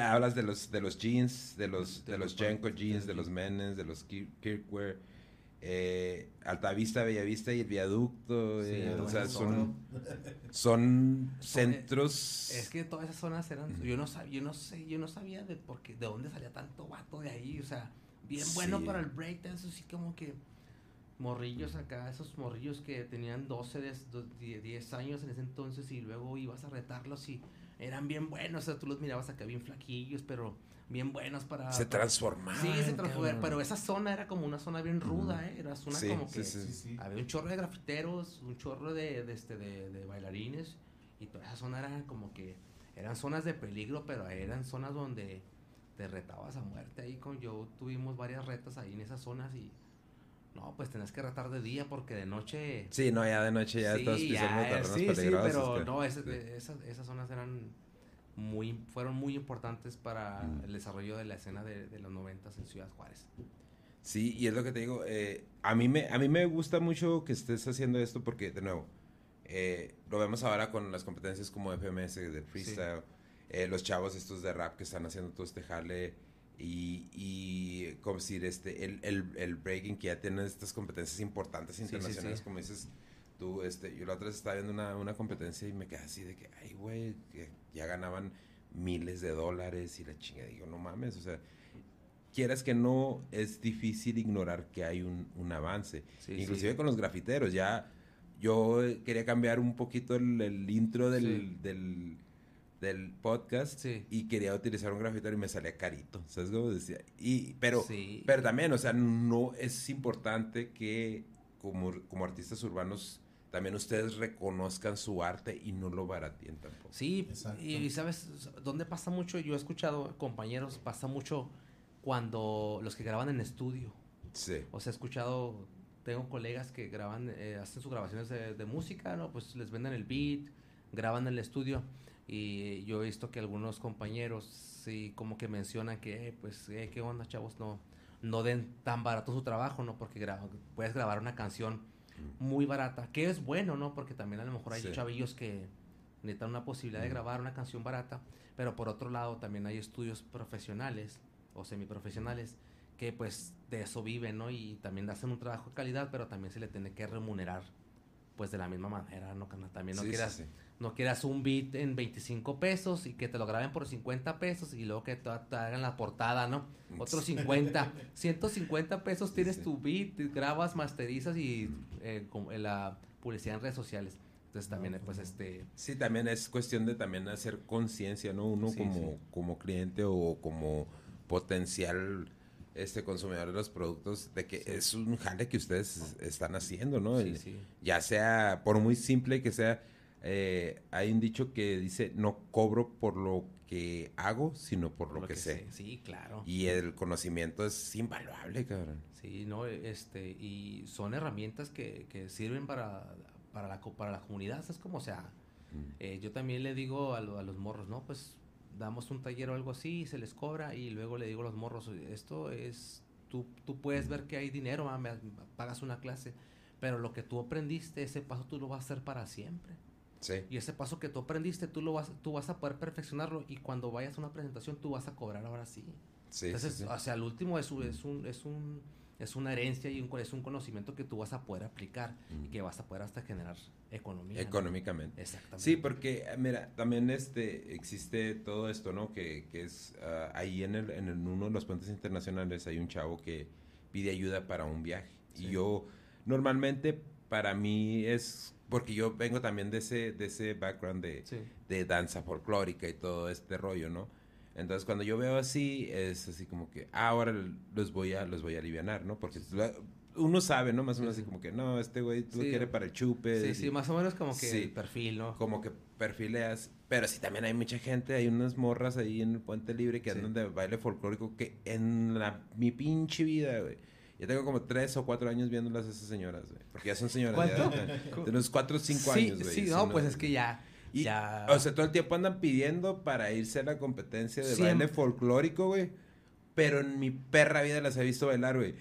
[0.00, 3.76] hablas de los, de los jeans, de los, de los Jenko jeans, de los Menes,
[3.76, 4.96] de los Kir- Kirkwear,
[5.60, 8.62] eh, Altavista, Bellavista y el Viaducto.
[8.62, 9.74] Sí, eh, o sea, son,
[10.50, 12.50] son centros.
[12.52, 15.42] Es que todas esas zonas eran, yo no sabía, yo no sé, yo no sabía
[15.42, 17.90] de por qué, de dónde salía tanto vato de ahí, o sea,
[18.28, 18.84] bien bueno Sí.
[18.84, 20.34] para el breakdance, así como que
[21.18, 25.90] morrillos acá, esos morrillos que tenían 12, de- do- die- 10 años en ese entonces
[25.92, 27.40] y luego ibas a retarlos y
[27.78, 30.56] eran bien buenos, o sea, tú los mirabas acá bien flaquillos, pero
[30.88, 31.70] bien buenos para...
[31.72, 32.60] se para- transformaban.
[32.60, 33.40] Sí, se transformó, cabrón.
[33.42, 35.56] pero esa zona era como una zona bien ruda, ¿eh?
[35.58, 36.60] Era zona Sí, como que sí.
[36.60, 36.96] Sí, sí.
[37.00, 40.76] había un chorro de grafiteros, un chorro de, de, este, de, de bailarines
[41.20, 42.56] y toda esa zona era como que
[42.96, 45.42] eran zonas de peligro, pero eran zonas donde
[45.96, 47.02] te retabas a muerte.
[47.02, 49.70] Ahí con yo tuvimos varias retas ahí en esas zonas y
[50.54, 52.86] no, pues tenés que retar de día porque de noche...
[52.90, 55.52] Sí, no, ya de noche ya Sí, estás pisando ya, terrenos sí, sí, peligrosos.
[55.52, 56.30] pero que- no, ese- sí.
[56.56, 57.70] esas, esas zonas eran
[58.36, 60.64] muy, fueron muy importantes para Mm.
[60.64, 63.26] el desarrollo de la escena de, de los noventas en Ciudad Juárez.
[64.02, 66.78] Sí, y es lo que te digo, eh, a, mí me, a mí me gusta
[66.78, 68.86] mucho que estés haciendo esto porque, de nuevo,
[69.46, 73.02] eh, lo vemos ahora con las competencias como FMS de freestyle,
[73.50, 76.14] eh, los chavos estos de rap que están haciendo todo este jale
[76.58, 81.76] y, y como decir, este, el, el, el breaking que ya tiene estas competencias importantes
[81.76, 82.44] Sí, sí, internacionales, sí.
[82.44, 82.88] como dices
[83.38, 86.22] tú, este, yo la otra vez estaba viendo una, una competencia y me quedé así
[86.22, 87.14] de que, ay, güey,
[87.74, 88.32] ya ganaban
[88.72, 91.40] miles de dólares y la chinga, digo, no mames, o sea,
[92.32, 96.02] quieras que no, es difícil ignorar que hay un, un avance.
[96.18, 96.76] Sí, Inclusive sí.
[96.76, 97.90] con los grafiteros, ya
[98.40, 101.58] yo quería cambiar un poquito el, el intro del, Sí.
[101.62, 102.18] del,
[102.84, 104.06] del podcast Sí.
[104.10, 106.98] y quería utilizar un grafitero y me salía carito, ¿sabes cómo decía?
[107.18, 108.22] Y, pero, Sí.
[108.26, 111.24] pero también, o sea, no es importante que
[111.58, 113.20] como, como artistas urbanos
[113.50, 116.92] también ustedes reconozcan su arte y no lo barateen tampoco.
[116.92, 117.62] Sí, Exacto.
[117.62, 121.50] y sabes dónde pasa mucho, yo he escuchado compañeros, pasa mucho
[122.02, 123.92] cuando los que graban en estudio.
[124.32, 124.64] Sí.
[124.72, 125.68] O sea, he escuchado,
[126.02, 129.30] tengo colegas que graban, eh, hacen sus grabaciones de, de música, ¿no?
[129.32, 130.50] Pues les venden el beat,
[130.92, 131.82] graban en el estudio.
[132.26, 136.90] Y yo he visto que algunos compañeros, sí, como que mencionan que, eh, pues, eh,
[136.92, 137.58] ¿qué onda, chavos?
[137.58, 137.78] No,
[138.22, 139.96] no den tan barato su trabajo, ¿no?
[139.98, 140.40] Porque gra-
[140.74, 141.82] puedes grabar una canción
[142.38, 143.94] muy barata, que es bueno, ¿no?
[143.94, 144.92] Porque también a lo mejor hay Sí.
[144.92, 145.66] chavillos que
[146.22, 147.12] necesitan una posibilidad de Mm.
[147.12, 148.20] grabar una canción barata,
[148.56, 151.20] pero por otro lado también hay estudios profesionales
[151.54, 152.56] o semiprofesionales
[152.96, 154.50] que pues de eso viven, ¿no?
[154.50, 157.62] Y también hacen un trabajo de calidad, pero también se le tiene que remunerar
[158.36, 159.46] pues de la misma manera, ¿no?
[159.72, 160.44] También no sí, quieras sí.
[160.80, 164.74] No quieras un beat en 25 pesos y que te lo graben por 50 pesos
[164.74, 166.66] y luego que te, te hagan la portada, ¿no?
[166.98, 169.62] Otros 50, 150 pesos tienes Sí.
[169.62, 171.70] tu beat, grabas, masterizas y
[172.02, 174.18] eh, con- la publicidad en redes sociales.
[174.46, 175.64] Entonces también, No, eh, pues, pues, este...
[175.74, 178.46] Sí, también es cuestión de también hacer conciencia, ¿no?
[178.46, 179.18] Uno Sí, como, sí.
[179.30, 180.86] como cliente o como
[181.26, 182.28] potencial
[182.74, 184.64] este consumidor de los productos, de que Sí.
[184.72, 187.20] es un jale que ustedes están haciendo, ¿no?
[187.20, 187.56] sí, Y sí.
[187.82, 189.82] Ya sea, por muy simple que sea,
[190.24, 195.26] eh, hay un dicho que dice, no cobro por lo que hago, sino por lo,
[195.26, 195.66] que, sé.
[195.70, 196.42] Sí, claro.
[196.46, 199.00] Y el conocimiento es invaluable, cabrón.
[199.20, 203.14] Sí, no, este, y son herramientas que, que sirven para,
[203.52, 205.30] para, la, co- para la comunidad, es como, o sea,
[205.72, 205.84] Mm.
[205.98, 208.02] eh, yo también le digo a, lo- a los morros, ¿no?
[208.04, 208.36] Pues
[208.78, 211.44] damos un taller o algo así, y se les cobra, y luego le digo a
[211.44, 215.10] los morros, esto es, tú, tú puedes ver que hay dinero, ah, me-
[215.56, 216.32] pagas una clase,
[216.80, 219.74] pero lo que tú aprendiste, ese paso tú lo vas a hacer para siempre.
[220.24, 220.44] Sí.
[220.48, 223.56] Y ese paso que tú aprendiste, tú lo vas, tú vas a poder perfeccionarlo, y
[223.56, 225.84] cuando vayas a una presentación, tú vas a cobrar ahora sí.
[226.30, 228.80] Sí, Entonces, sí, sea, al último es un, es un, es un,
[229.18, 232.34] es una herencia y un, es un conocimiento que tú vas a poder aplicar y
[232.48, 232.50] Mm.
[232.50, 233.56] que vas a poder hasta generar
[233.90, 234.36] economía.
[234.42, 234.48] ¿no?
[234.48, 235.20] Económicamente.
[235.20, 235.62] Exactamente.
[235.62, 239.12] Sí, porque, mira, también este, existe todo esto, ¿no?
[239.12, 242.78] Que, que es ah, ahí en, el, en el- uno de los puentes internacionales hay
[242.78, 243.46] un chavo que
[243.92, 245.12] pide ayuda para un viaje.
[245.36, 245.86] Y yo,
[246.26, 247.00] normalmente,
[247.34, 251.38] para mí es, porque yo vengo también de ese, de ese background de, Sí.
[251.68, 254.08] de danza folclórica y todo este rollo, ¿no?
[254.54, 257.34] Entonces, cuando yo veo así, es así como que, ah, ahora
[257.74, 259.18] los voy a, los voy a alivianar, ¿no?
[259.18, 259.40] Porque
[260.14, 260.84] uno sabe, ¿no?
[260.84, 261.26] Más o menos Sí, así sí.
[261.28, 262.50] como que, no, este güey lo Sí.
[262.50, 263.40] quiere para el chupe.
[263.40, 264.62] Sí, y- sí, más o menos como que Sí.
[264.62, 265.36] el perfil, ¿no?
[265.36, 266.70] como que perfileas.
[266.88, 270.10] Pero sí, también hay mucha gente, hay unas morras ahí en el Puente Libre que
[270.12, 270.18] Sí.
[270.18, 273.78] andan de baile folclórico que en la, mi pinche vida, güey.
[274.18, 276.62] Yo tengo como tres o cuatro años viéndolas a esas señoras, güey.
[276.72, 277.34] Porque ya son señoras.
[277.34, 277.70] ¿Cuánto?
[277.74, 277.86] ya,
[278.24, 279.54] De unos cuatro o cinco sí, años, güey.
[279.54, 281.46] sí, Sí, no, pues es que ya, Y, ya...
[281.48, 284.74] O sea, todo el tiempo andan pidiendo para irse a la competencia de Siempre.
[284.74, 285.90] baile folclórico, güey.
[286.54, 288.76] Pero en mi perra vida las he visto bailar, güey.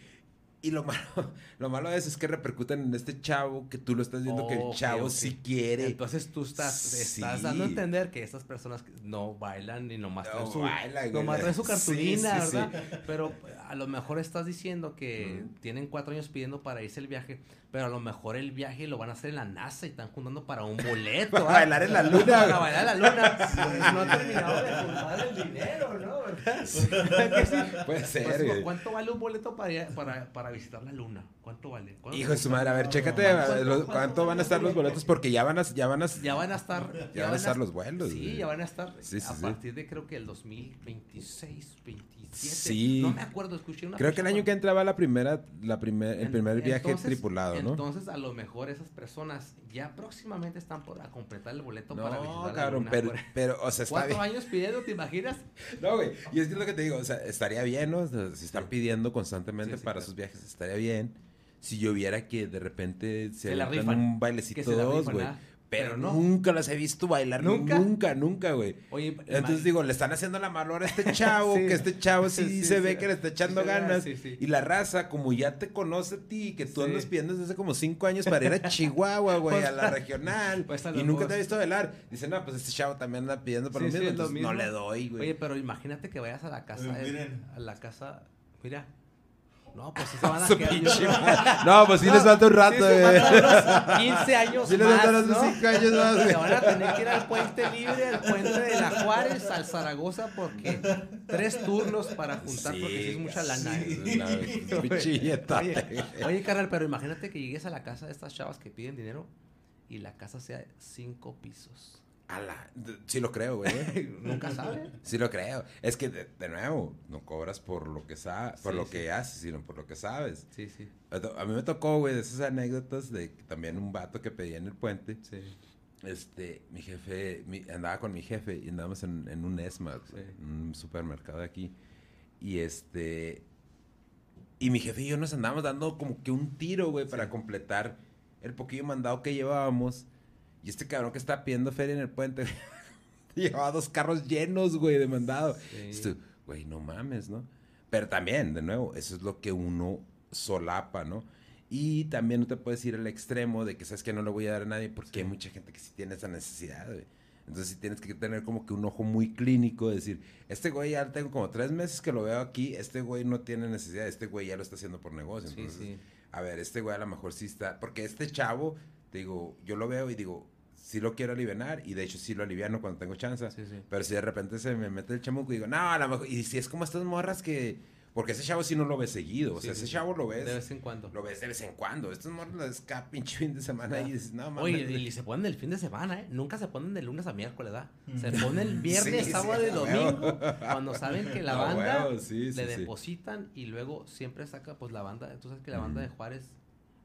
[0.64, 1.04] Y lo malo,
[1.60, 4.48] lo malo de eso es que repercuten en este chavo que tú lo estás viendo
[4.48, 5.12] que el chavo ok.
[5.12, 5.86] sí quiere.
[5.88, 10.46] Entonces tú estás, estás dando a entender que estas personas no bailan ni nomás traen
[10.46, 11.24] No su, bailan, güey.
[11.26, 12.56] nomás traen su cartulina, sí, sí.
[12.56, 12.84] ¿verdad?
[13.06, 13.34] Pero
[13.68, 17.42] a lo mejor estás diciendo que tienen cuatro años pidiendo para irse el viaje,
[17.74, 20.10] pero a lo mejor el viaje lo van a hacer en la NASA y están
[20.10, 21.32] juntando para un boleto.
[21.32, 23.38] Para bailar en la luna, Para bailar en la luna.
[23.38, 26.14] Pues no han terminado de juntar el dinero, ¿no?
[26.66, 26.88] Sí.
[27.86, 28.62] Puede ser, Pues, güey.
[28.64, 31.24] ¿Cuánto vale un boleto para, ir- para, para visitar la luna?
[31.42, 31.98] ¿Cuánto vale?
[32.02, 33.24] ¿Cuánto Hijo de su madre, a ver, chécate
[33.88, 36.52] ¿cuánto- van a estar los boletos porque ya van a, ya van a, Ya van
[36.52, 37.12] a estar.
[37.16, 38.36] Ya van a estar los vuelos, Sí, güey.
[38.38, 38.94] ya van a estar.
[39.02, 41.93] Sí, a partir de creo que el 2026, 27.
[42.38, 43.02] Sí.
[43.02, 46.20] No me acuerdo, escuché una Creo que el año que entraba la primera, la primer,
[46.20, 47.72] el primer viaje tripulado, ¿no?
[47.72, 52.18] Entonces, a lo mejor esas personas ya próximamente están por a completar el boleto para
[52.20, 54.22] visitar No, la cabrón, pero, por- pero, o sea, está Cuatro bien.
[54.32, 55.38] años pidiendo, ¿te imaginas?
[55.82, 58.08] No, güey, y es que es lo que te digo, o sea, estaría bien, ¿no?
[58.36, 60.06] Si están pidiendo constantemente Sí, sí, para claro.
[60.06, 61.14] sus viajes, estaría bien.
[61.60, 63.98] Si yo viera que de repente se Que la rifan.
[63.98, 65.26] un bailecito se dos, güey.
[65.78, 66.14] Pero, Pero no.
[66.14, 67.44] nunca las he visto bailar.
[67.44, 67.78] ¿Nunca?
[67.78, 68.76] Nunca, nunca, güey.
[68.92, 71.68] Oye, Entonces digo, le están haciendo la malora a este chavo, Sí.
[71.68, 72.98] que este chavo sí, Sí, se sí, ve sí.
[72.98, 74.04] que le está echando ganas.
[74.04, 74.38] sí, sí.
[74.40, 76.88] Y la raza, como ya te conoce a ti, que tú Sí.
[76.88, 79.90] andas pidiendo desde hace como cinco años para ir a Chihuahua, güey, Pues, a la
[79.90, 80.66] regional.
[80.66, 81.94] pues, a y nunca te ha visto bailar.
[82.12, 84.42] Dicen, no, pues este chavo también anda pidiendo para Sí, lo sí, mismo, lo entonces
[84.44, 85.22] no le doy, güey.
[85.24, 86.86] Oye, pero imagínate que vayas a la casa.
[87.00, 87.42] Eh, de- miren.
[87.56, 88.24] A la casa.
[88.62, 88.86] Mira.
[89.76, 91.58] No, pues sí se van a quedar.
[91.66, 93.02] No, pues sí les falta un rato, güey.
[93.02, 95.52] faltan unos 15 años Sí les más, faltan unos ¿no?
[95.54, 96.28] cinco años más, güey.
[96.30, 99.66] Se van a tener que ir al puente libre, al puente de la Juárez, al
[99.66, 100.80] Zaragoza, porque
[101.28, 103.80] tres turnos para juntar, porque sí es mucha lana.
[103.80, 104.64] ¿eh?
[104.80, 105.44] Oye,
[106.26, 109.28] oye, carnal, pero imagínate que llegues a la casa de estas chavas que piden dinero
[109.90, 112.03] y la casa sea cinco pisos.
[112.28, 112.72] Ala,
[113.06, 113.72] sí lo creo, güey.
[114.22, 114.90] Nunca sabes.
[115.04, 115.66] Sí lo creo.
[115.82, 118.92] Es que, de, de nuevo, no cobras por lo que sabes, por Sí, lo sí.
[118.92, 120.48] que haces, sino por lo que sabes.
[120.56, 124.32] Sí, sí, A mí me tocó, güey, de esas anécdotas de también un vato que
[124.32, 125.18] pedía en el puente.
[125.22, 125.42] sí.
[126.04, 130.16] Este, mi jefe, mi- andaba con mi jefe y andábamos en, en un ESMA, Sí.
[130.18, 131.74] en un supermercado de aquí.
[132.42, 133.42] Y este,
[134.60, 137.98] y mi jefe y yo nos andábamos dando como que un tiro, güey, para completar
[138.42, 140.06] el poquillo mandado que llevábamos.
[140.64, 142.46] Y este cabrón que estaba pidiendo feria en el puente,
[143.36, 145.58] llevaba dos carros llenos, güey, de mandado.
[145.92, 146.02] Sí.
[146.02, 147.44] Tú, güey, no mames, ¿no?
[147.90, 150.00] Pero también, de nuevo, eso es lo que uno
[150.32, 151.24] solapa, ¿no?
[151.70, 154.48] Y también no te puedes ir al extremo de que sabes que no le voy
[154.48, 157.06] a dar a nadie porque hay mucha gente que sí tiene esa necesidad, güey.
[157.48, 160.92] Entonces sí tienes que tener como que un ojo muy clínico, de decir, este güey
[160.92, 164.28] ya tengo como tres meses que lo veo aquí, este güey no tiene necesidad, este
[164.28, 165.50] güey ya lo está haciendo por negocio.
[165.50, 165.98] Sí, Entonces, sí.
[166.32, 168.76] a ver, este güey a lo mejor sí está, porque este chavo,
[169.10, 170.48] te digo, yo lo veo y digo,
[170.86, 173.50] sí lo quiero aliviar y de hecho sí lo aliviano cuando tengo chance.
[173.52, 173.80] Sí, sí.
[173.90, 176.28] Pero si de repente se me mete el chamuco y digo, no, a lo mejor,
[176.28, 177.80] y si es como estas morras que,
[178.14, 179.94] porque ese chavo sí no lo ves seguido, o sea, sí, ese sí.
[179.94, 181.10] chavo lo ves, De vez en cuando.
[181.14, 184.02] lo ves de vez en cuando, estas morras las ves cada pinche fin de semana
[184.02, 184.64] y dices, no, mames.
[184.76, 186.28] Oye, y se ponen el fin de semana, ¿eh?
[186.30, 187.90] Nunca se ponen de lunes a miércoles, ¿verdad?
[188.20, 188.42] Se Mm.
[188.42, 192.52] ponen el viernes, Sí, sábado sí, y domingo, cuando saben que la banda huevo, sí,
[192.52, 192.80] sí, le sí.
[192.82, 196.10] depositan y luego siempre saca, pues la banda, tú sabes que la banda de.
[196.10, 196.50] Juárez,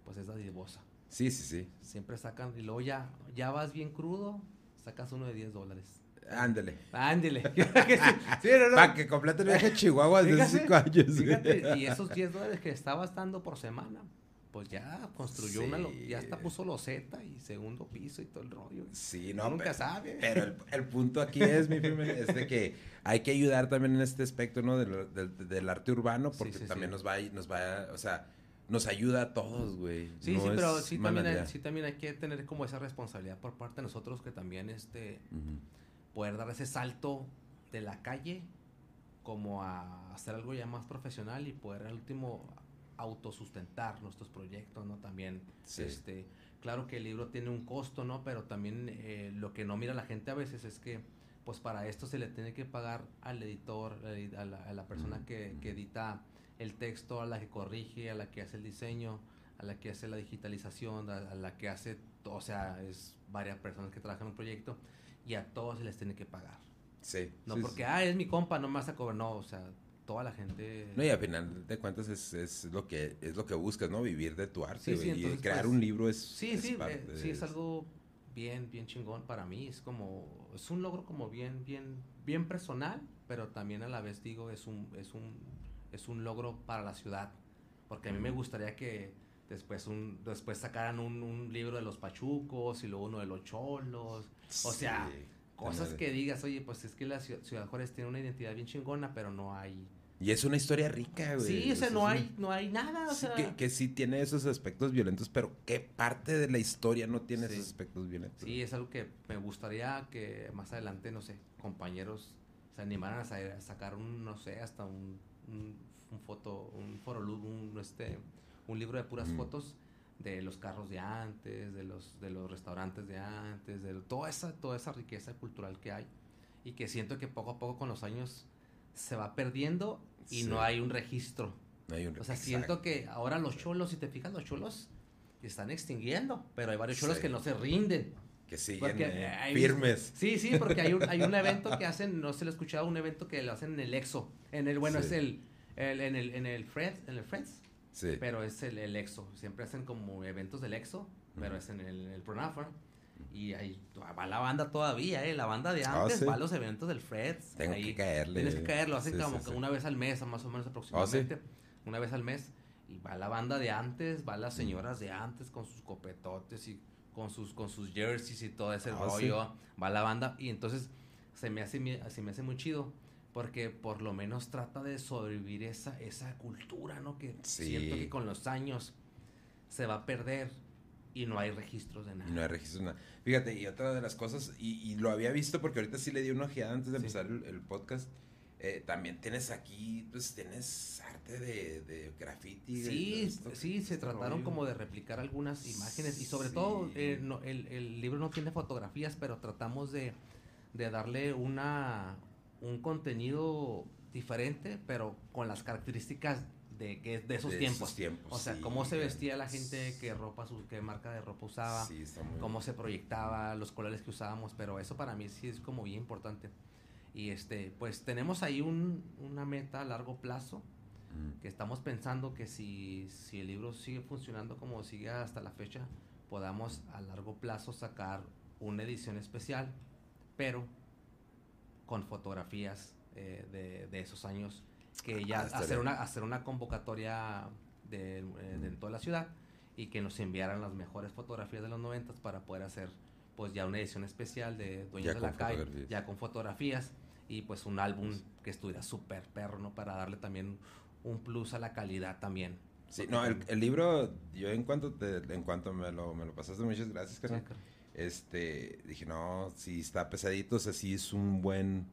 [0.05, 0.83] pues es dadivosa.
[1.09, 1.71] Sí, sí, sí.
[1.83, 4.43] Siempre sacan y luego ya, ya vas bien crudo,
[4.85, 5.85] sacas uno de 10 dólares.
[6.31, 6.73] Ándele.
[7.55, 7.63] sí,
[8.43, 8.75] sí, no, no.
[8.77, 11.17] Para que complete el viaje a Chihuahua desde hace Fíjate, cinco años.
[11.17, 11.27] güey.
[11.27, 14.03] Fíjate, y esos 10 dólares que estabas dando por semana,
[14.53, 16.07] pues ya construyó una, Sí.
[16.09, 18.85] ya hasta puso loseta y segundo piso y todo el rollo.
[18.93, 20.19] Sí, no, nunca pero, sabe.
[20.21, 23.95] pero el, el punto aquí es, mi primer, es de que hay que ayudar también
[23.95, 24.77] en este aspecto, ¿no?
[24.77, 28.27] Del, del- del arte urbano, porque sí, también nos va, nos va, o sea,
[28.69, 30.11] nos ayuda a todos, güey.
[30.21, 33.39] Sí, No sí, pero sí también, hay, sí también hay que tener como esa responsabilidad
[33.39, 35.21] por parte de nosotros que también este
[36.15, 37.27] poder dar ese salto
[37.73, 38.43] de la calle
[39.23, 42.47] como a hacer algo ya más profesional y poder al último
[42.97, 44.97] autosustentar nuestros proyectos, ¿no?
[44.97, 45.83] También, Sí.
[45.83, 46.27] este,
[46.61, 48.23] claro que el libro tiene un costo, ¿no?
[48.25, 51.01] Pero también eh, lo que no mira la gente a veces es que,
[51.45, 53.95] pues para esto se le tiene que pagar al editor,
[54.37, 56.23] a la, a la persona que, que edita
[56.59, 59.21] el texto, a la que corrige, a la que hace el diseño,
[59.59, 63.59] a la que hace la digitalización, a, a la que hace, o sea, es varias
[63.59, 64.77] personas que trabajan en un proyecto
[65.27, 66.59] y a todos se les tiene que pagar.
[67.01, 67.31] Sí.
[67.47, 67.83] No sí, porque, sí.
[67.87, 69.71] ah, es mi compa, no me vas a cobrar, no, o sea,
[70.07, 70.93] toda la gente...
[70.97, 74.03] No, y al final de cuentas es, es lo que es lo que buscas, ¿no?
[74.03, 76.53] Vivir de tu arte, Sí, sí, güey, y entonces, crear pues, un libro es Sí,
[76.53, 77.87] es sí, parte eh, sí, es algo
[78.35, 79.67] bien, bien chingón para mí.
[79.67, 84.23] Es como, es un logro como bien, bien, bien personal, pero también a la vez
[84.23, 85.35] digo, es un, es un,
[85.93, 87.33] es un logro para la ciudad.
[87.89, 89.13] Porque a mí me gustaría que
[89.49, 93.45] después un, después sacaran un, un libro de los pachucos y luego uno de los
[93.45, 94.29] cholos.
[94.65, 95.25] O sea, Sí,
[95.57, 98.67] Cosas que digas, oye, pues es que la ciudad, Ciudad Juárez tiene una identidad bien
[98.69, 99.89] chingona, pero no hay,
[100.21, 101.63] Y es una historia rica, güey.
[101.65, 103.35] Sí, o sea, no hay, no hay nada, o Sí, sea...
[103.35, 107.49] que, que sí tiene esos aspectos violentos, pero ¿qué parte de la historia no tiene
[107.49, 107.55] Sí.
[107.55, 108.43] esos aspectos violentos?
[108.45, 112.35] Sí, es algo que me gustaría que más adelante, no sé, compañeros
[112.77, 115.19] se animaran a sacar un, no sé, hasta un,
[115.49, 115.75] un,
[116.11, 118.19] un foto, un forolu- un, este,
[118.67, 119.37] un libro de puras Ujú.
[119.39, 119.75] fotos
[120.19, 124.53] de los carros de antes, de los, de los restaurantes de antes, de toda esa,
[124.55, 126.07] toda esa riqueza cultural que hay
[126.65, 128.47] y que siento que poco a poco con los años
[128.95, 130.49] se va perdiendo y Sí.
[130.49, 131.55] no hay un registro.
[131.89, 134.89] No hay un- O sea, siento que ahora los cholos, si te fijas, los cholos
[135.43, 137.23] están extinguiendo, pero hay varios cholos Sí.
[137.23, 138.13] que no se rinden.
[138.49, 140.13] Que siguen eh, hay- firmes.
[140.17, 142.87] Sí, sí, porque hay un, hay un evento que hacen, no se lo he escuchado,
[142.87, 144.31] un evento que lo hacen en el EXO.
[144.53, 145.07] En el, bueno, Sí.
[145.07, 145.41] es el,
[145.77, 147.61] el- en el, en el Friends, en el Friends,
[147.93, 148.17] Sí.
[148.19, 149.29] pero es el, el EXO.
[149.35, 152.23] Siempre hacen como eventos del EXO, pero es en el, el.
[153.33, 155.35] Y ahí va la banda todavía, ¿eh?
[155.35, 156.25] La banda de Ah, antes sí.
[156.25, 157.55] va a los eventos del Friends.
[157.57, 158.35] Tengo ahí que caerle.
[158.41, 161.39] Tienes que caerlo, hacen Sí, como sí, una vez al mes, más o menos aproximadamente.
[161.85, 162.51] Una vez al mes.
[162.89, 166.81] Y va la banda de antes, va las señoras de antes con sus copetotes y
[167.19, 169.53] con sus, con sus jerseys y todo ese Ah, rollo.
[169.83, 170.89] Va la banda y entonces
[171.35, 172.93] se me hace, se me hace muy chido.
[173.35, 177.19] Porque por lo menos trata de sobrevivir esa, esa cultura, ¿no?
[177.19, 177.65] Que Sí.
[177.67, 178.95] siento que con los años
[179.69, 180.51] se va a perder
[181.15, 182.31] y no hay registros de nada.
[182.31, 182.99] No hay registro de nada.
[183.25, 186.23] Fíjate, y otra de las cosas, y, y lo había visto porque ahorita sí le
[186.23, 187.05] di una ojeada antes de Sí.
[187.07, 188.09] empezar el, el podcast.
[188.61, 192.81] Eh, también tienes aquí, pues tienes arte de, de graffiti.
[192.81, 194.45] de Sí, esto- sí, se este trataron rollo.
[194.45, 196.55] como de replicar algunas imágenes y sobre Sí.
[196.55, 200.13] todo eh, no, el, el libro no tiene fotografías, pero tratamos de,
[200.75, 202.17] de darle una
[202.61, 206.41] un contenido diferente, pero con las características
[206.77, 207.83] de que de esos De tiempos.
[207.89, 211.13] esos tiempos, o sea, sí, cómo se vestía la gente, qué ropa, su- qué marca
[211.13, 212.03] de ropa usaba, Sí,
[212.41, 215.99] cómo se proyectaba, los colores que usábamos, pero eso para mí sí es como bien
[216.01, 216.51] importante.
[217.19, 220.63] Y este, pues tenemos ahí un, una meta a largo plazo
[221.11, 221.41] Mm.
[221.41, 225.81] que estamos pensando que si, si el libro sigue funcionando como sigue hasta la fecha,
[226.29, 228.21] podamos a largo plazo sacar
[228.61, 229.73] una edición especial,
[230.37, 230.65] pero
[231.87, 234.63] con fotografías eh, de, de esos años,
[235.03, 237.49] que ya Ah, estaría- hacer, una, hacer una convocatoria
[237.91, 239.29] de, eh, de en toda la ciudad
[239.77, 242.91] y que nos enviaran las mejores fotografías de los noventas para poder hacer
[243.35, 246.93] pues ya una edición especial de Dueños Ya de la Calle, ya con fotografías
[247.29, 249.75] y pues un álbum que estuviera súper perro, ¿no?
[249.75, 250.59] Para darle también
[251.05, 252.57] un plus a la calidad también.
[252.91, 256.35] Sí, no, el, el libro, yo en cuanto te, en cuanto me lo, me lo
[256.35, 257.45] pasaste, muchas gracias, carnal.
[257.95, 261.87] Este, dije, no, sí está pesadito, o sea, sí es un buen,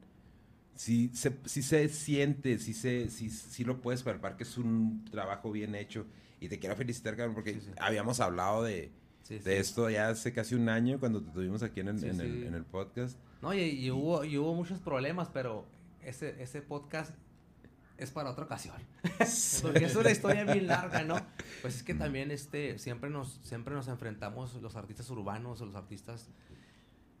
[0.74, 5.04] sí se, sí se siente, sí, se, sí, sí lo puedes palpar que es un
[5.10, 6.06] trabajo bien hecho.
[6.40, 7.70] Y te quiero felicitar, cabrón, porque Sí, sí.
[7.78, 8.90] habíamos hablado de,
[9.22, 9.60] Sí, de sí.
[9.60, 12.32] esto ya hace casi un año cuando te tuvimos aquí en el, Sí, en el,
[12.42, 12.46] sí.
[12.46, 13.18] en el podcast.
[13.42, 15.64] No, y, y hubo, y hubo muchos problemas, pero
[16.02, 17.14] ese, ese podcast
[17.98, 18.76] es para otra ocasión.
[19.62, 21.16] Porque es una historia bien larga, ¿no?
[21.62, 25.74] Pues es que también este, siempre, nos, siempre nos enfrentamos los artistas urbanos o los
[25.74, 26.28] artistas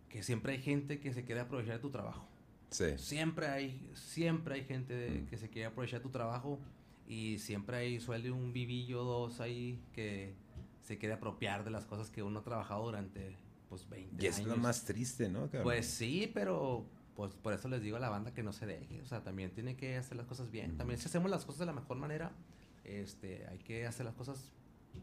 [0.08, 2.26] que siempre hay gente que se quiere aprovechar de tu trabajo.
[2.70, 2.98] Sí.
[2.98, 5.26] Siempre hay, siempre hay gente de- Mm.
[5.26, 6.58] que se quiere aprovechar de tu trabajo
[7.08, 10.34] y siempre hay, suele un vivillo o dos ahí que
[10.82, 13.36] se quiere apropiar de las cosas que uno ha trabajado durante
[13.68, 14.50] pues 20 Y es años.
[14.50, 15.62] lo más triste, ¿no, cabrón?
[15.64, 19.00] Pues sí, pero pues por eso les digo a la banda que no se deje,
[19.00, 20.70] o sea, también tiene que hacer las cosas bien.
[20.70, 20.78] Ujú.
[20.78, 22.32] También si hacemos las cosas de la mejor manera,
[22.84, 24.52] este, hay que hacer las cosas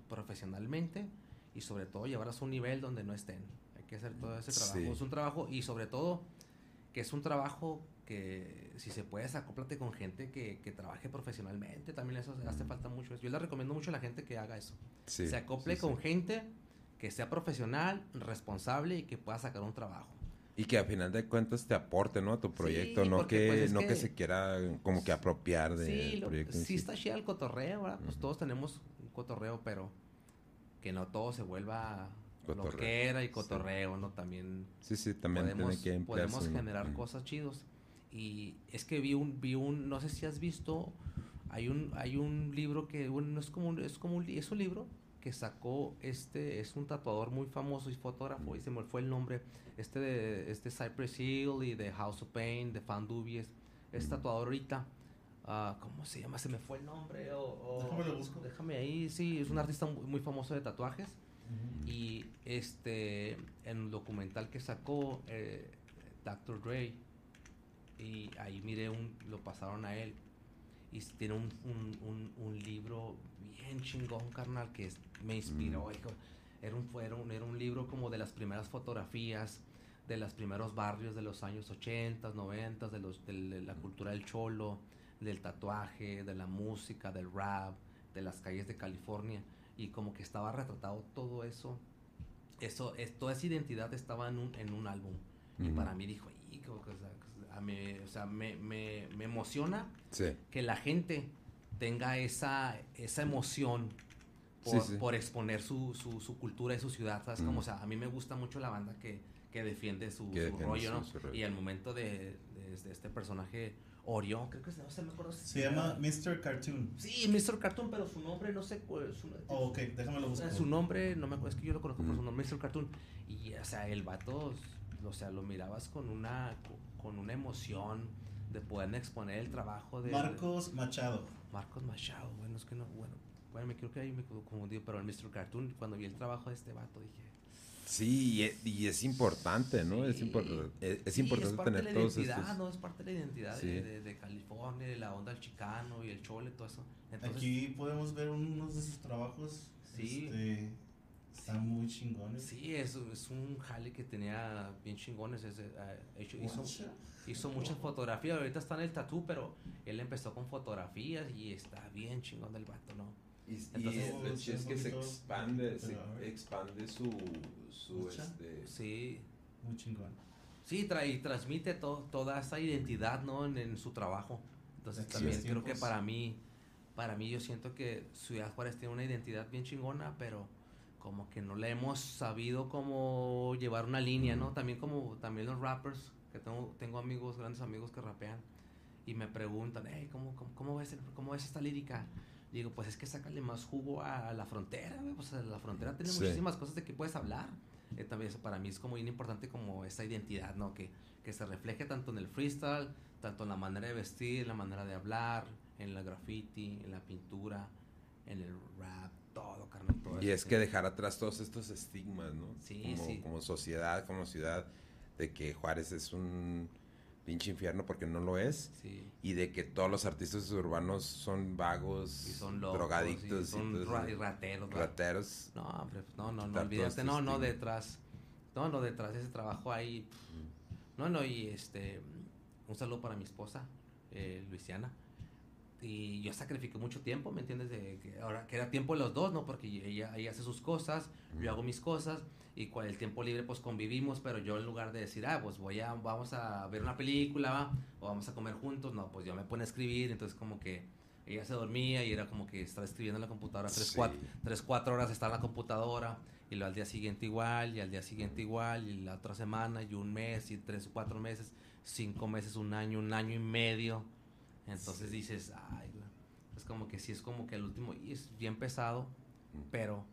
[0.09, 1.07] profesionalmente
[1.55, 3.43] y sobre todo llevarlas a un nivel donde no estén.
[3.75, 4.79] Hay que hacer todo ese trabajo.
[4.79, 4.87] Sí.
[4.87, 6.23] Es un trabajo y sobre todo
[6.93, 11.93] que es un trabajo que si se puede, acóplate con gente que, que trabaje profesionalmente.
[11.93, 13.15] También eso hace falta mucho.
[13.15, 14.75] Yo le recomiendo mucho a la gente que haga eso.
[15.07, 16.43] Sí, se acople sí, con gente
[16.97, 20.07] que sea profesional, responsable y que pueda sacar un trabajo.
[20.55, 22.33] Y que a final de cuentas te aporte, ¿no?
[22.33, 23.87] A tu proyecto, Sí, no, porque, que, pues, es no que...
[23.87, 26.57] que- se quiera como que apropiar de Sí, lo- proyecto.
[26.57, 27.99] en sí está chido el cotorreo, ¿verdad?
[27.99, 28.21] Pues Ujú.
[28.21, 29.89] todos tenemos un cotorreo, pero
[30.81, 32.09] que no todo se vuelva
[32.45, 32.71] Cotorreo.
[32.73, 33.33] loquera y Sí.
[33.33, 34.09] cotorreo, ¿no?
[34.11, 36.95] También Sí, sí, también podemos, tiene que podemos generar Ujú.
[36.95, 37.65] cosas chidos.
[38.11, 40.93] Y es que vi un, vi un, no sé si has visto,
[41.49, 44.51] hay un, hay un libro que, bueno, no es como un, es como un, es
[44.51, 44.85] un libro
[45.23, 49.09] que sacó este, es un tatuador muy famoso y fotógrafo, y se me fue el
[49.09, 49.41] nombre,
[49.77, 53.49] este de, este Cypress Hill y de House of Pain, de Fan Dubies,
[53.93, 54.85] es tatuador ahorita,
[55.45, 56.37] ah, ¿cómo se llama?
[56.39, 58.41] Se me fue el nombre, o, o- Déjame lo busco.
[58.41, 61.07] Déjame ahí, sí, es un artista muy, muy famoso de tatuajes,
[61.87, 65.71] y este, en un documental que sacó eh,
[66.25, 66.61] Dr.
[66.61, 66.93] Dre,
[67.97, 70.15] y ahí miré un, lo pasaron a él,
[70.91, 73.15] y tiene un, un, un, un libro
[73.65, 74.89] bien chingón, carnal, que
[75.23, 75.87] me inspiró.
[75.87, 75.91] Mm.
[75.91, 76.09] hijo.
[76.61, 79.59] Era, un, era, un, era un libro como de las primeras fotografías,
[80.07, 84.25] de los primeros barrios de los años 80, 90, de, los, de la cultura del
[84.25, 84.77] cholo,
[85.19, 87.73] del tatuaje, de la música, del rap,
[88.13, 89.41] de las calles de California.
[89.77, 91.79] Y como que estaba retratado todo eso.
[92.59, 95.13] Eso, es, toda esa identidad estaba en un, en un álbum.
[95.59, 95.75] Y Ujú.
[95.75, 97.09] para mí dijo, "Y, como que, o sea,
[97.57, 100.35] a mí- o sea, me, me, me emociona Sí.
[100.51, 101.27] que la gente
[101.79, 103.89] tenga esa, esa emoción
[104.63, 104.95] Sí, por, sí.
[104.97, 107.41] por exponer su, su, su cultura y su ciudad, ¿sabes?
[107.41, 107.45] Mm.
[107.47, 109.21] Como, o sea, a mí me gusta mucho la banda que,
[109.51, 111.03] que defiende su, Que su defiende rollo, su- ¿no?
[111.03, 111.35] su rollo.
[111.35, 115.11] Y al momento de, de este, este personaje, Orión, creo que se, no sé, me
[115.11, 116.39] acuerdo si Se llama Mr.
[116.39, 116.91] Cartoon.
[116.97, 117.59] Sí, Mr.
[117.59, 119.17] Cartoon, pero su nombre no sé cuál es.
[119.17, 120.49] Su, Oh, ok, déjame lo busco.
[120.49, 122.17] su nombre, no me acuerdo, es que yo lo conozco por Mm.
[122.19, 122.57] su nombre, Mr.
[122.57, 122.87] Cartoon.
[123.27, 124.53] Y, o sea, el vato,
[125.05, 126.55] o sea, lo mirabas con una,
[127.01, 128.07] con una emoción
[128.49, 130.11] de poder exponer el trabajo de...
[130.11, 131.25] Marcos Machado.
[131.53, 133.13] Marcos Machado, bueno, es que no, bueno,
[133.53, 135.29] bueno, me creo que ahí me confundí, pero el Mr.
[135.31, 137.31] Cartoon, cuando vi el trabajo de este vato, dije...
[137.85, 140.05] Sí, y es, y es importante, ¿no?
[140.05, 140.31] Es, Sí.
[140.31, 142.57] impor- es, es Sí, importante parte tener de la todos identidad, estos.
[142.57, 142.69] ¿no?
[142.69, 143.67] Es parte de la identidad Sí.
[143.67, 146.83] de, de, de California, de la onda del chicano y el chole, todo eso.
[147.11, 149.67] Entonces, Aquí podemos ver unos de sus trabajos.
[149.95, 150.25] Sí.
[150.25, 150.71] Este,
[151.37, 152.43] están muy chingones.
[152.43, 155.43] sí, es, es un jale que tenía bien chingones.
[155.43, 156.63] ese, ah, hecho, hizo,
[157.27, 159.55] hizo muchas fotografías, ahorita está en el tatú, pero
[159.85, 163.13] él empezó con fotografías y está bien chingón del vato, ¿no?
[163.47, 167.09] Y, Entonces- lo chido es que se expande, se expande su,
[167.69, 169.19] su este, Sí,
[169.63, 170.11] Muy chingón.
[170.63, 173.45] sí, trae, y transmite to- toda esa identidad, ¿no?
[173.45, 174.39] En, en su trabajo.
[174.77, 176.35] Entonces también creo que para mí,
[176.95, 180.47] para mí yo siento que Ciudad Juárez tiene una identidad bien chingona, pero
[181.03, 184.53] como que no le hemos sabido cómo llevar una línea, ¿no?
[184.53, 188.39] También como también los rappers, que tengo, tengo amigos, grandes amigos que rapean
[189.05, 192.05] y me preguntan, hey, ¿cómo, cómo, cómo ves, cómo ves esta lírica?
[192.53, 195.13] Digo, pues es que sácale más jugo a la frontera, güey.
[195.13, 196.21] Pues la frontera tiene Sí.
[196.21, 197.49] muchísimas cosas de que puedes hablar.
[197.97, 200.73] Eh, también para mí es como bien importante como esa identidad, ¿no?
[200.73, 200.89] Que,
[201.21, 202.87] que se refleje tanto en el freestyle,
[203.21, 205.45] tanto en la manera de vestir, en la manera de hablar,
[205.79, 207.67] en la graffiti, en la pintura,
[208.25, 212.33] en el rap, todo, carnal, todo Y eso, es que dejar atrás todos estos estigmas,
[212.33, 212.55] ¿no?
[212.59, 213.19] Sí, como, sí.
[213.21, 214.65] como sociedad, como ciudad,
[215.17, 216.69] de que Juárez es un
[217.25, 218.71] pinche infierno porque no lo es.
[218.81, 219.09] Sí.
[219.21, 223.75] Y de que todos los artistas urbanos son vagos, Y son locos, drogadictos, y son
[223.81, 224.75] y ra- rateros, ¿no?
[224.75, 225.51] rateros.
[225.55, 227.99] No, hombre, pues, no, no, no, olvídate, todos no, no, detrás,
[228.55, 232.01] no, no, detrás de ese trabajo ahí, pff, no, no, y este,
[232.67, 233.65] un saludo para mi esposa,
[234.11, 234.91] eh, Luisiana,
[235.83, 237.69] y yo sacrifiqué mucho tiempo, ¿me entiendes?
[237.69, 239.45] De que ahora que era tiempo de los dos, ¿no?
[239.45, 241.09] Porque ella, ella hace sus cosas,
[241.41, 242.23] yo hago mis cosas,
[242.55, 245.57] y con el tiempo libre pues convivimos, pero yo en lugar de decir, ah, pues
[245.57, 247.71] voy a, vamos a ver una película, ¿va?
[247.99, 250.83] o vamos a comer juntos, no, pues yo me pone a escribir, entonces como que
[251.25, 253.95] ella se dormía y era como que estaba escribiendo en la computadora tres, Sí.
[253.95, 256.19] cuatro, tres, cuatro horas está en la computadora
[256.49, 259.95] y al día siguiente igual y al día siguiente igual y la otra semana y
[259.95, 261.53] un mes y tres cuatro meses,
[261.83, 264.03] cinco meses, un año, un año y medio.
[264.67, 265.91] Entonces dices, ay,
[266.55, 269.07] es como que sí, es como que el último, y es bien pesado,
[269.71, 270.05] pero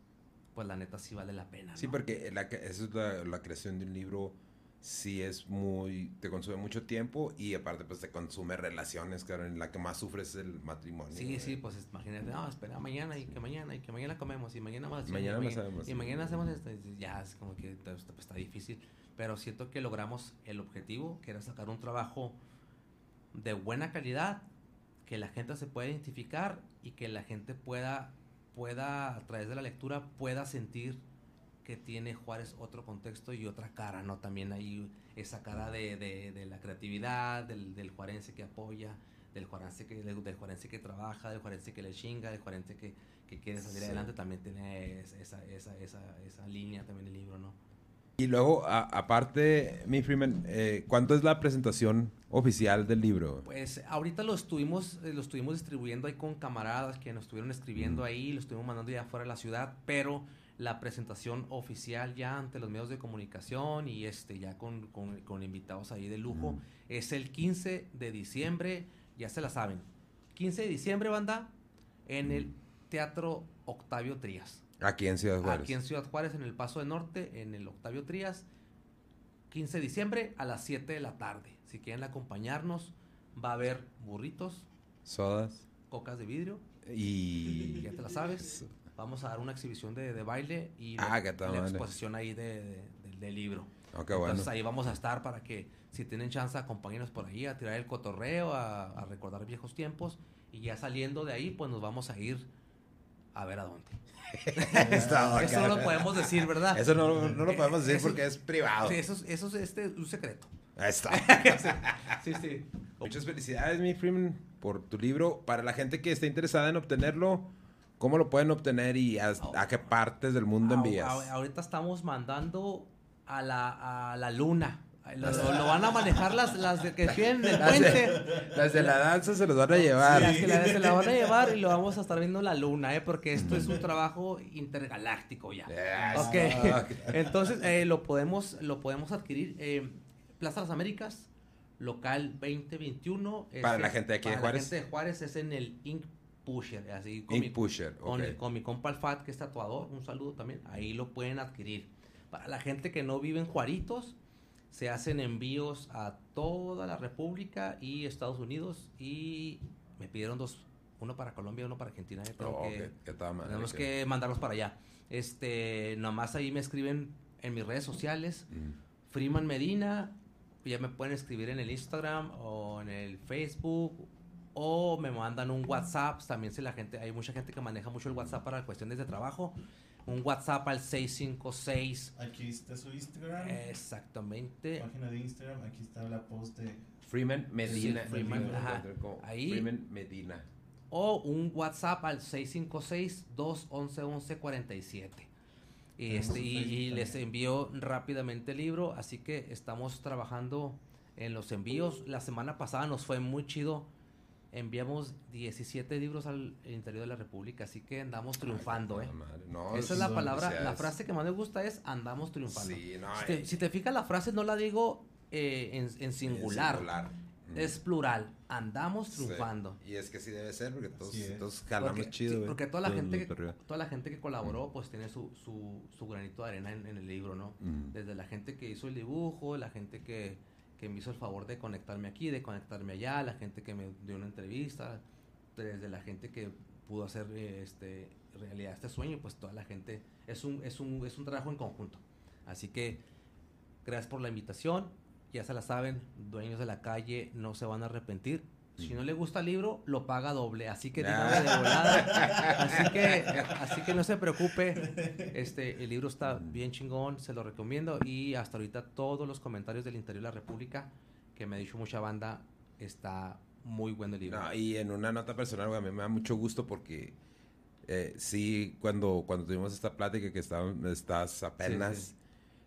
[0.53, 1.75] pues la neta sí vale la pena.
[1.77, 1.91] Sí, ¿no?
[1.91, 4.33] porque la, eso es la, la creación de un libro,
[4.81, 9.59] sí es muy, te consume mucho tiempo y aparte pues te consume relaciones, claro, en
[9.59, 11.15] la que más sufres es el matrimonio.
[11.15, 11.39] Sí, güey.
[11.39, 14.89] sí, pues imagínate, no, espera mañana y que mañana y que mañana comemos y mañana
[14.89, 15.07] más.
[15.09, 15.95] Mañana y más sabemos, Y sí.
[15.95, 16.71] mañana hacemos esto.
[16.71, 18.79] y ya, es como que pues, está difícil.
[19.15, 22.33] Pero siento que logramos el objetivo, que era sacar un trabajo
[23.33, 24.41] de buena calidad,
[25.05, 28.13] que la gente se pueda identificar y que la gente pueda,
[28.55, 30.99] pueda, a través de la lectura, pueda sentir
[31.63, 34.17] que tiene Juárez otro contexto y otra cara, ¿no?
[34.17, 38.95] También hay esa cara de, de, de la creatividad, del, del juarense que apoya,
[39.33, 42.75] del juarense que, del, del juarense que trabaja, del juarense que le chinga, del juarense
[42.75, 42.93] que,
[43.27, 43.85] que quiere salir Sí.
[43.85, 47.53] adelante, también tiene es- esa, esa, esa, esa línea también el libro, ¿no?
[48.21, 53.41] Y luego, a- aparte, mi Freeman, eh, ¿cuánto es la presentación oficial del libro?
[53.43, 58.03] Pues ahorita lo estuvimos, eh, lo estuvimos distribuyendo ahí con camaradas que nos estuvieron escribiendo
[58.03, 58.05] Mm.
[58.05, 60.23] ahí, lo estuvimos mandando ya fuera de la ciudad, pero
[60.59, 65.41] la presentación oficial ya ante los medios de comunicación y este ya con, con- con
[65.41, 66.59] invitados ahí de lujo Mm.
[66.89, 68.85] es el 15 de diciembre,
[69.17, 69.79] ya se la saben.
[70.35, 71.49] 15 de diciembre, banda,
[72.07, 72.53] en el
[72.89, 74.61] Teatro Octavio Trías.
[74.81, 75.61] Aquí en Ciudad Juárez.
[75.63, 78.45] Aquí en Ciudad Juárez, en el Paso de Norte, en el Octavio Trías,
[79.49, 81.55] 15 de diciembre a las 7 de la tarde.
[81.65, 82.93] Si quieren acompañarnos,
[83.43, 84.63] va a haber burritos,
[85.03, 85.67] Sodas.
[85.89, 86.59] cocas de vidrio,
[86.89, 87.81] Y...
[87.81, 88.65] ya te la sabes.
[88.97, 92.61] Vamos a dar una exhibición de, de baile y Ah, la, la exposición ahí de,
[92.63, 93.65] de- del- del libro.
[94.05, 94.25] Qué bueno.
[94.31, 97.73] Entonces ahí vamos a estar para que si tienen chance acompáñenos por ahí a tirar
[97.75, 100.17] el cotorreo, a, a recordar viejos tiempos
[100.51, 102.47] y ya saliendo de ahí pues nos vamos a ir
[103.33, 103.91] a ver a dónde.
[104.91, 106.77] Está Eso no lo podemos decir, ¿verdad?
[106.79, 108.87] Eso no, no lo podemos decir Eso- porque es privado.
[108.89, 110.47] Sí, eso, es- eso es este, un secreto.
[110.77, 111.11] Ahí está.
[112.23, 112.65] sí, sí.
[112.99, 115.41] Muchas felicidades, mi Freeman, por tu libro.
[115.45, 117.51] Para la gente que esté interesada en obtenerlo,
[117.97, 121.07] ¿cómo lo pueden obtener y a, a qué partes del mundo envías?
[121.09, 122.87] ah, ahorita estamos mandando
[123.25, 124.79] a la, a la luna.
[125.17, 127.91] Lo, van a manejar las, las de que tienen el Las puente.
[127.91, 130.21] de, las de la danza se los van a llevar.
[130.21, 132.45] Las que la, se la van a llevar y lo vamos a estar viendo en
[132.45, 133.01] la luna, ¿eh?
[133.01, 135.65] Porque esto es un trabajo intergaláctico ya.
[135.67, 136.25] Yes.
[136.25, 136.35] Ok.
[136.83, 136.91] Ok.
[137.13, 139.55] Entonces, eh, lo, podemos, lo podemos adquirir.
[139.59, 139.89] eh,
[140.39, 141.29] Plaza Las Américas,
[141.77, 143.49] local 2021.
[143.51, 144.63] es Para la en- gente de aquí de para Juárez.
[144.63, 146.05] La gente de Juárez es en el Ink
[146.45, 146.89] Pusher.
[146.91, 148.35] Así, con Ink mi- Pusher, con, ok.
[148.37, 150.61] con mi compa Alfat, que es tatuador, un saludo también.
[150.71, 151.89] Ahí lo pueden adquirir.
[152.29, 154.15] Para la gente que no vive en Juaritos,
[154.71, 158.89] se hacen envíos a toda la República y Estados Unidos.
[158.97, 159.59] Y
[159.99, 160.65] me pidieron dos,
[160.99, 162.23] uno para Colombia y uno para Argentina.
[162.23, 162.91] eh, tengo Oh, que-
[163.45, 164.77] tenemos que mandarlos para allá.
[165.09, 168.47] Este, nomás ahí me escriben en mis redes sociales.
[168.49, 168.71] Mm.
[169.11, 170.11] Freeman Medina,
[170.63, 174.07] ya me pueden escribir en el Instagram o en el Facebook
[174.53, 176.21] o me mandan un WhatsApp.
[176.25, 179.05] También si la gente, hay mucha gente que maneja mucho el WhatsApp para cuestiones de
[179.05, 179.53] trabajo.
[180.05, 182.15] Un WhatsApp al 656.
[182.19, 183.49] Aquí está su Instagram.
[183.49, 184.79] Exactamente.
[184.79, 185.63] Página de Instagram.
[185.63, 186.75] Aquí está la post de.
[187.07, 188.03] Freeman Medina.
[188.03, 188.83] Sí, Freeman, Freeman, ajá.
[188.99, 189.51] como Ahí.
[189.51, 190.43] Freeman Medina.
[190.89, 195.09] O un WhatsApp al 656-211-1147.
[195.97, 200.79] Y, este, y, y les envío rápidamente el libro, así que estamos trabajando
[201.15, 202.07] en los envíos.
[202.07, 203.85] La semana pasada nos fue muy chido.
[204.53, 209.07] Enviamos 17 libros al interior de la República, así que andamos triunfando, ¿eh?
[209.49, 212.75] No, Esa es la sí, palabra, la frase que más me gusta es andamos triunfando.
[212.75, 216.03] Sí, no, si, te, eh, si te fijas, la frase no la digo eh, en,
[216.03, 217.09] en singular, singular.
[217.53, 217.57] Mm.
[217.59, 218.29] es plural.
[218.49, 219.23] Andamos Sí.
[219.25, 219.77] triunfando.
[219.85, 221.39] Y es que sí debe ser, porque todos, es.
[221.39, 224.73] todos jalamos Porque, chido, sí, porque toda la gente que, toda la gente que colaboró
[224.73, 227.53] pues tiene su, su, su granito de arena en, en el libro, ¿no?
[227.61, 227.93] Mm.
[227.93, 230.37] Desde la gente que hizo el dibujo, la gente que,
[230.81, 233.93] que me hizo el favor de conectarme aquí, de conectarme allá, la gente que me
[234.03, 234.99] dio una entrevista,
[235.55, 236.49] desde la gente que
[236.87, 241.05] pudo hacer eh, este realidad este sueño, pues toda la gente es un es un
[241.05, 241.99] es un trabajo en conjunto.
[242.47, 242.99] Así que
[243.85, 244.89] gracias por la invitación.
[245.33, 248.43] Ya se la saben, dueños de la calle no se van a arrepentir.
[248.77, 250.67] Si no le gusta el libro, lo paga doble.
[250.67, 252.57] Así que dígame de volada.
[252.59, 253.25] Así que,
[253.59, 254.73] así que no se preocupe.
[255.35, 257.99] Este, el libro está bien chingón, se lo recomiendo.
[258.03, 260.89] Y hasta ahorita todos los comentarios del interior de la República,
[261.35, 262.41] que me ha dicho mucha banda,
[262.79, 264.41] está muy bueno el libro.
[264.41, 267.13] No, y en una nota personal, a mí me da mucho gusto porque
[267.87, 272.15] eh, sí, cuando, cuando tuvimos esta plática que estaban, estás apenas sí.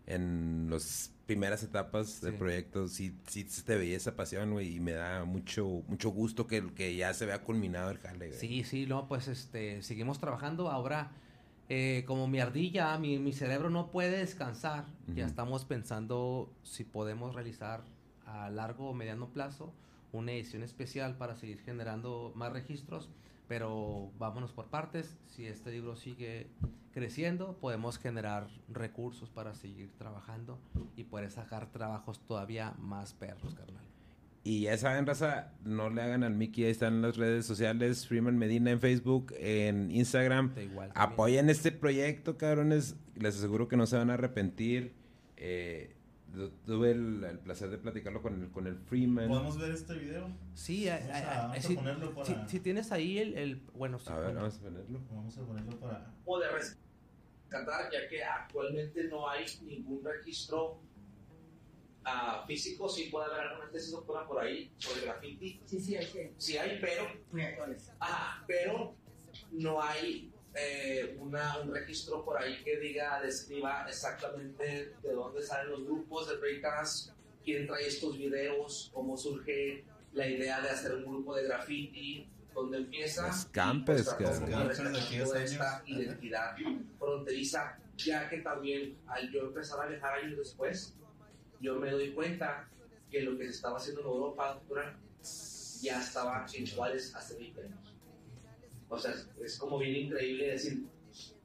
[0.07, 4.93] en las primeras etapas del proyecto, sí, sí te veía esa pasión, güey, y me
[4.93, 8.39] da mucho, mucho gusto que, que ya se vea culminado el jale, güey.
[8.39, 10.69] Sí, sí, no, pues este, seguimos trabajando.
[10.69, 11.11] Ahora,
[11.67, 17.33] eh, como mi ardilla, mi, mi cerebro no puede descansar, ya estamos pensando si podemos
[17.33, 17.83] realizar
[18.25, 19.73] a largo o mediano plazo
[20.15, 23.09] una edición especial para seguir generando más registros,
[23.47, 25.17] pero vámonos por partes.
[25.27, 26.47] Si este libro sigue
[26.91, 30.59] creciendo, podemos generar recursos para seguir trabajando
[30.95, 33.83] y poder sacar trabajos todavía más perros, carnal.
[34.45, 38.37] Y ya saben, raza, no le hagan al Mickey, ahí están las redes sociales, Freeman
[38.37, 40.53] Medina en Facebook, en Instagram.
[40.55, 40.91] Igual.
[40.93, 42.95] Apoyen este proyecto, cabrones.
[43.15, 44.93] Les aseguro que no se van a arrepentir.
[45.35, 45.95] Eh,
[46.65, 49.27] tuve el, el placer de platicarlo con el, con el Freeman.
[49.27, 50.29] ¿Podemos ver este video?
[50.53, 53.37] Sí, Vamos a- a- a- vamos a si, ponerlo para- si- si tienes ahí el,
[53.37, 54.99] el- bueno, sí, A ver, bueno, vamos a ponerlo.
[55.11, 56.13] Vamos a ponerlo para.
[56.25, 60.79] o de rescatar, ya que actualmente no hay ningún registro
[62.03, 66.05] ah, físico, sí puede haber alguna tesis doctora por ahí sobre graffiti, Sí, sí, hay
[66.07, 67.91] que sí hay, pero, muy actuales.
[67.99, 68.95] ajá, pero
[69.51, 75.71] no hay eh, una, un registro por ahí que diga, describa exactamente de dónde salen
[75.71, 77.11] los grupos de breakdance,
[77.43, 79.83] quién trae estos videos, cómo surge
[80.13, 83.27] la idea de hacer un grupo de graffiti, dónde empieza.
[83.27, 86.55] Los campes, como de esta identidad
[86.97, 90.95] fronteriza, ya que también al yo empezar a viajar años después,
[91.59, 92.69] yo me doy cuenta
[93.11, 94.61] que lo que se estaba haciendo en Europa
[95.81, 97.84] ya estaba en Juárez hace 20 años.
[98.95, 100.85] O sea, es como bien increíble decir,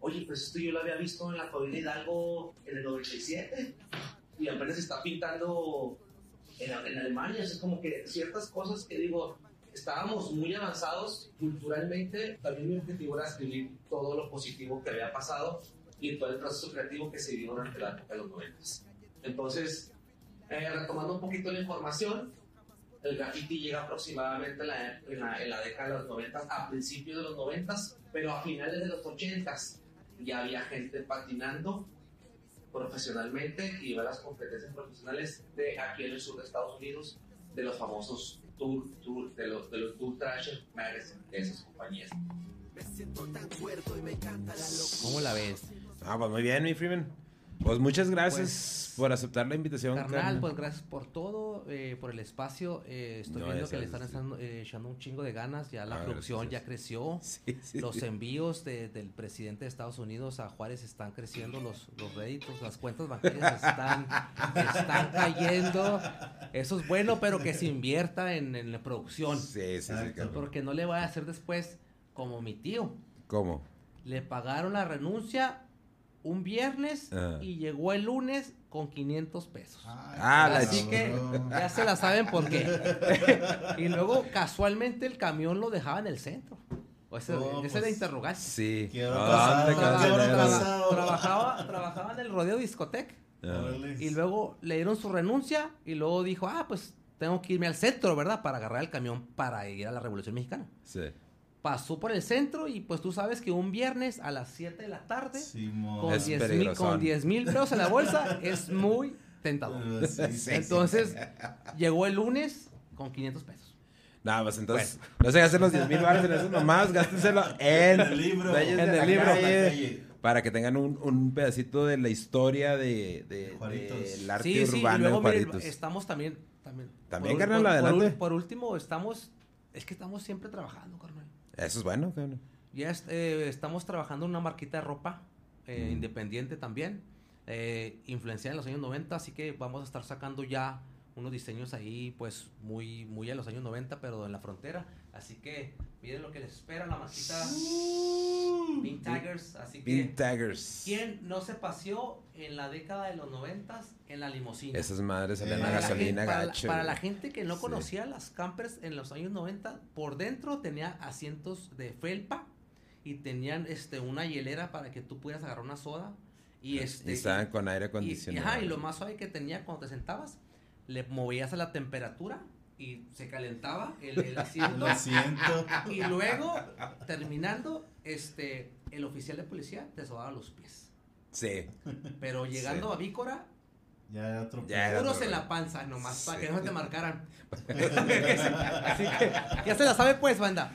[0.01, 3.75] oye, pues esto yo lo había visto en la Paulina Hidalgo en el 97
[4.39, 5.99] y apenas está pintando
[6.59, 7.43] en, en Alemania.
[7.43, 9.37] O sea, es como que ciertas cosas que digo,
[9.75, 12.39] estábamos muy avanzados culturalmente.
[12.43, 15.61] También mi objetivo era escribir todo lo positivo que había pasado
[16.01, 18.59] y todo el proceso creativo que se vivió durante la época de los 90.
[19.23, 19.93] Entonces,
[20.49, 22.33] eh, retomando un poquito la información,
[23.03, 26.69] el graffiti llega aproximadamente en la, en la- en la década de los 90, a
[26.69, 27.75] principios de los 90,
[28.13, 29.55] pero a finales de los 80
[30.21, 31.87] ya había gente patinando
[32.73, 37.19] profesionalmente y ver las competencias profesionales de aquí en el sur de Estados Unidos
[37.55, 42.11] de los famosos tour, tour de los de los tour Thrasher magazine de esas compañías.
[45.03, 45.63] ¿Cómo la ves?
[46.03, 47.11] Ah, pues muy bien, mi Freeman.
[47.63, 49.95] Pues muchas gracias por aceptar la invitación.
[49.95, 50.41] Carnal, carnal.
[50.41, 52.83] pues gracias por todo, eh, por el espacio.
[52.87, 55.71] eh, estoy No, viendo que le están echando, eh, echando un chingo de ganas.
[55.71, 56.61] Ya la Ah, producción gracias.
[56.63, 57.19] ya creció.
[57.23, 58.07] Sí, sí, Los sí.
[58.07, 62.79] envíos de- del presidente de Estados Unidos a Juárez están creciendo, los, los réditos, las
[62.79, 64.07] cuentas bancarias están,
[64.57, 66.01] están cayendo.
[66.55, 69.39] Eso es bueno, pero que se invierta en, en la producción.
[69.39, 70.21] Sí, sí, sí.
[70.33, 71.79] Porque no le voy a hacer después
[72.15, 72.95] como mi tío.
[73.27, 73.63] ¿Cómo?
[74.07, 75.63] Le pagaron la renuncia
[76.23, 77.39] un viernes Ah.
[77.41, 79.83] y llegó el lunes con 500 pesos.
[79.87, 81.15] Ah, la Así que
[81.51, 82.67] ya se la saben por qué.
[83.79, 86.57] y luego casualmente el camión lo dejaba en el centro.
[87.13, 88.53] O ese, Oh, ese de pues, interrogación.
[88.53, 88.89] Sí.
[88.93, 90.87] ¿Qué habrá Ah.
[90.91, 93.15] Trabajaba, trabajaba en el rodeo discoteca.
[93.43, 93.71] Ah.
[93.99, 97.75] Y luego le dieron su renuncia y luego dijo, ah, pues tengo que irme al
[97.75, 98.43] centro, ¿verdad?
[98.43, 100.67] Para agarrar el camión para ir a la Revolución Mexicana.
[100.85, 101.01] Sí.
[101.63, 104.89] Pasó por el centro y pues tú sabes que un viernes a las 7 de
[104.89, 106.01] la tarde Simón.
[106.01, 106.89] con Es 10 mil peligrosón.
[106.89, 110.07] con 10 mil pesos en la bolsa es muy tentador.
[110.07, 111.15] Sí, sí, Entonces,
[111.77, 113.77] llegó el lunes con 500 pesos.
[114.23, 118.01] Nada, pues entonces, no se gasten los 10 mil baros en eso nomás, gástenselo en,
[118.01, 118.53] En el libro.
[118.53, 119.25] De En el libro.
[119.27, 120.05] Calle.
[120.23, 124.67] Para que tengan un, un pedacito de la historia de, de- De del arte Sí,
[124.67, 125.65] sí, y urbano luego miren, Juaritos.
[125.65, 126.39] estamos también...
[126.63, 128.07] También, También, por- carnal, por- por adelante.
[128.15, 129.31] ul- por último, estamos...
[129.73, 131.20] Es que estamos siempre trabajando, carnal.
[131.61, 132.41] Eso es bueno, cabrón.
[132.73, 135.23] Ya eh, estamos trabajando en una marquita de ropa
[135.67, 135.93] eh, Mm.
[135.93, 137.03] independiente también,
[137.47, 140.81] eh, influenciada en los años 90, así que vamos a estar sacando ya
[141.17, 144.87] unos diseños ahí, pues muy, muy a los años 90, pero en la frontera.
[145.13, 147.35] Así que miren lo que les espera la marquita
[148.83, 149.57] Pink Tigers.
[149.57, 150.83] Así que, Taggers.
[150.85, 154.79] ¿quién no se paseó en la década de los 90 en la limusina?
[154.79, 156.69] Esas madres salían Eh, a gasolina para, la- gacho.
[156.69, 157.61] para la gente que no Sí.
[157.61, 162.47] conocía las campers en los años 90, por dentro tenía asientos de felpa
[163.05, 166.15] y tenían este una hielera para que tú pudieras agarrar una soda
[166.63, 168.47] y este Y estaban con aire y- acondicionado.
[168.47, 170.39] ajá, y lo más suave que tenía cuando te sentabas,
[170.87, 172.43] le movías a la temperatura
[172.81, 174.79] y se calentaba el, el asiento.
[174.79, 175.67] Lo siento.
[175.91, 176.55] y luego,
[177.07, 180.91] terminando, este el oficial de policía te sobaba los pies.
[181.31, 181.67] Sí.
[182.19, 182.95] Pero llegando Sí.
[182.95, 183.47] a Vícora,
[184.11, 186.71] Ya era otro Ya era puros otro en la panza, nomás, para que no te
[186.73, 187.29] marcaran.
[187.69, 189.33] Así que
[189.67, 190.73] ya se la sabe pues, banda.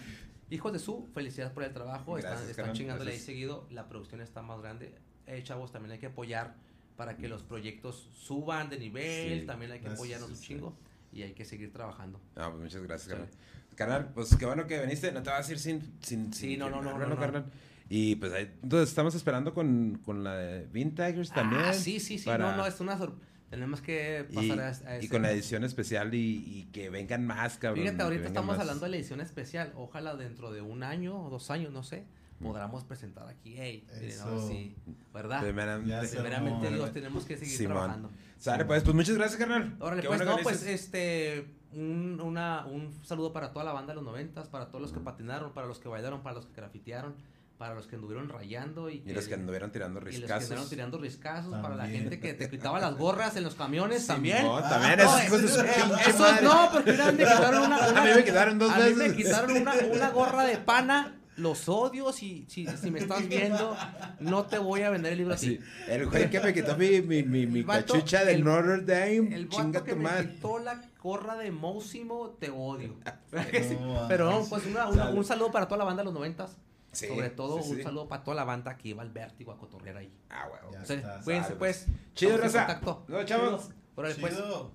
[0.50, 4.22] Hijos de su, felicidades por el trabajo, están, Gracias, están chingándole ahí seguido, la producción
[4.22, 4.94] está más grande.
[5.26, 6.56] Eh, chavos, también hay que apoyar
[6.96, 10.46] para que los proyectos suban de nivel, Sí, también hay que apoyarnos un sí.
[10.50, 10.78] chingo
[11.16, 12.20] y hay que seguir trabajando.
[12.36, 13.30] Ah, pues muchas gracias, carnal.
[13.76, 15.12] Carnal, pues qué bueno que viniste.
[15.12, 15.82] No te vas a ir sin.
[16.02, 17.46] sin Sí, sin no, no, no, no, carnal.
[17.90, 21.62] Y pues ahí, entonces estamos esperando con, con la de Bean Tigers también.
[21.66, 23.26] Ah, sí, sí, sí, para- no, no, es una sorpresa.
[23.50, 26.90] Tenemos que y, pasar a, a y ese- con la edición especial y, y que
[26.90, 27.84] vengan más, cabrón.
[27.86, 28.60] Fíjate, ahorita estamos más.
[28.60, 29.72] hablando de la edición especial.
[29.76, 32.04] Ojalá dentro de un año o dos años, no sé,
[32.42, 33.56] podamos presentar aquí.
[33.58, 34.76] Hey, miren, sí,
[35.14, 35.42] ¿verdad?
[35.42, 36.08] Primeramente.
[36.10, 36.70] Primeramente.
[36.72, 37.74] Dios, tenemos que seguir Simón.
[37.78, 38.10] trabajando.
[38.38, 39.76] Sale, pues, pues muchas gracias, carnal.
[39.80, 43.72] Órale, Qué pues, bueno no, que pues, este, un, una, un saludo para toda la
[43.74, 46.46] banda de los noventas, para todos los que patinaron, para los que bailaron, para los
[46.46, 47.16] que grafitearon,
[47.58, 50.44] para los que anduvieron rayando y, Y los que anduvieron tirando y los que riscazos.
[50.44, 52.02] anduvieron tirando riscazos, para la También.
[52.04, 54.40] gente que te quitaba las gorras en los camiones también.
[54.40, 56.44] Simón, también, No, esos su eh, pinche esos madre.
[56.44, 58.98] no, porque mira, me quitaron una, una- A mí me quitaron dos a mí veces.
[58.98, 61.15] me quitaron una, una gorra de pana.
[61.38, 63.76] Los odio, si, si, si me estás viendo,
[64.22, 65.58] no te voy a vender el libro así.
[65.58, 65.60] Sí,
[65.90, 69.36] el güey que me quitó mi, mi, mi, mi vato- cachucha de el- Notre Dame.
[69.36, 70.30] El Chinga que tu me madre.
[70.32, 72.96] quitó la gorra de Mósimo, te odio.
[73.32, 73.42] No,
[74.08, 76.58] Pero no, pues una- una- un saludo para toda la banda de los noventas.
[76.94, 77.84] Sí, Sobre todo sí, un sí.
[77.84, 80.14] saludo para toda la banda que iba al vértigo a cotorrear ahí.
[80.30, 80.46] Ah.
[80.72, 81.88] Ya O sea, cuídense pues.
[82.14, 82.60] Chido, raza.
[82.66, 83.04] contacto.
[83.10, 83.70] No, chavos.
[83.96, 84.34] Órale, pues.
[84.34, 84.72] Chido.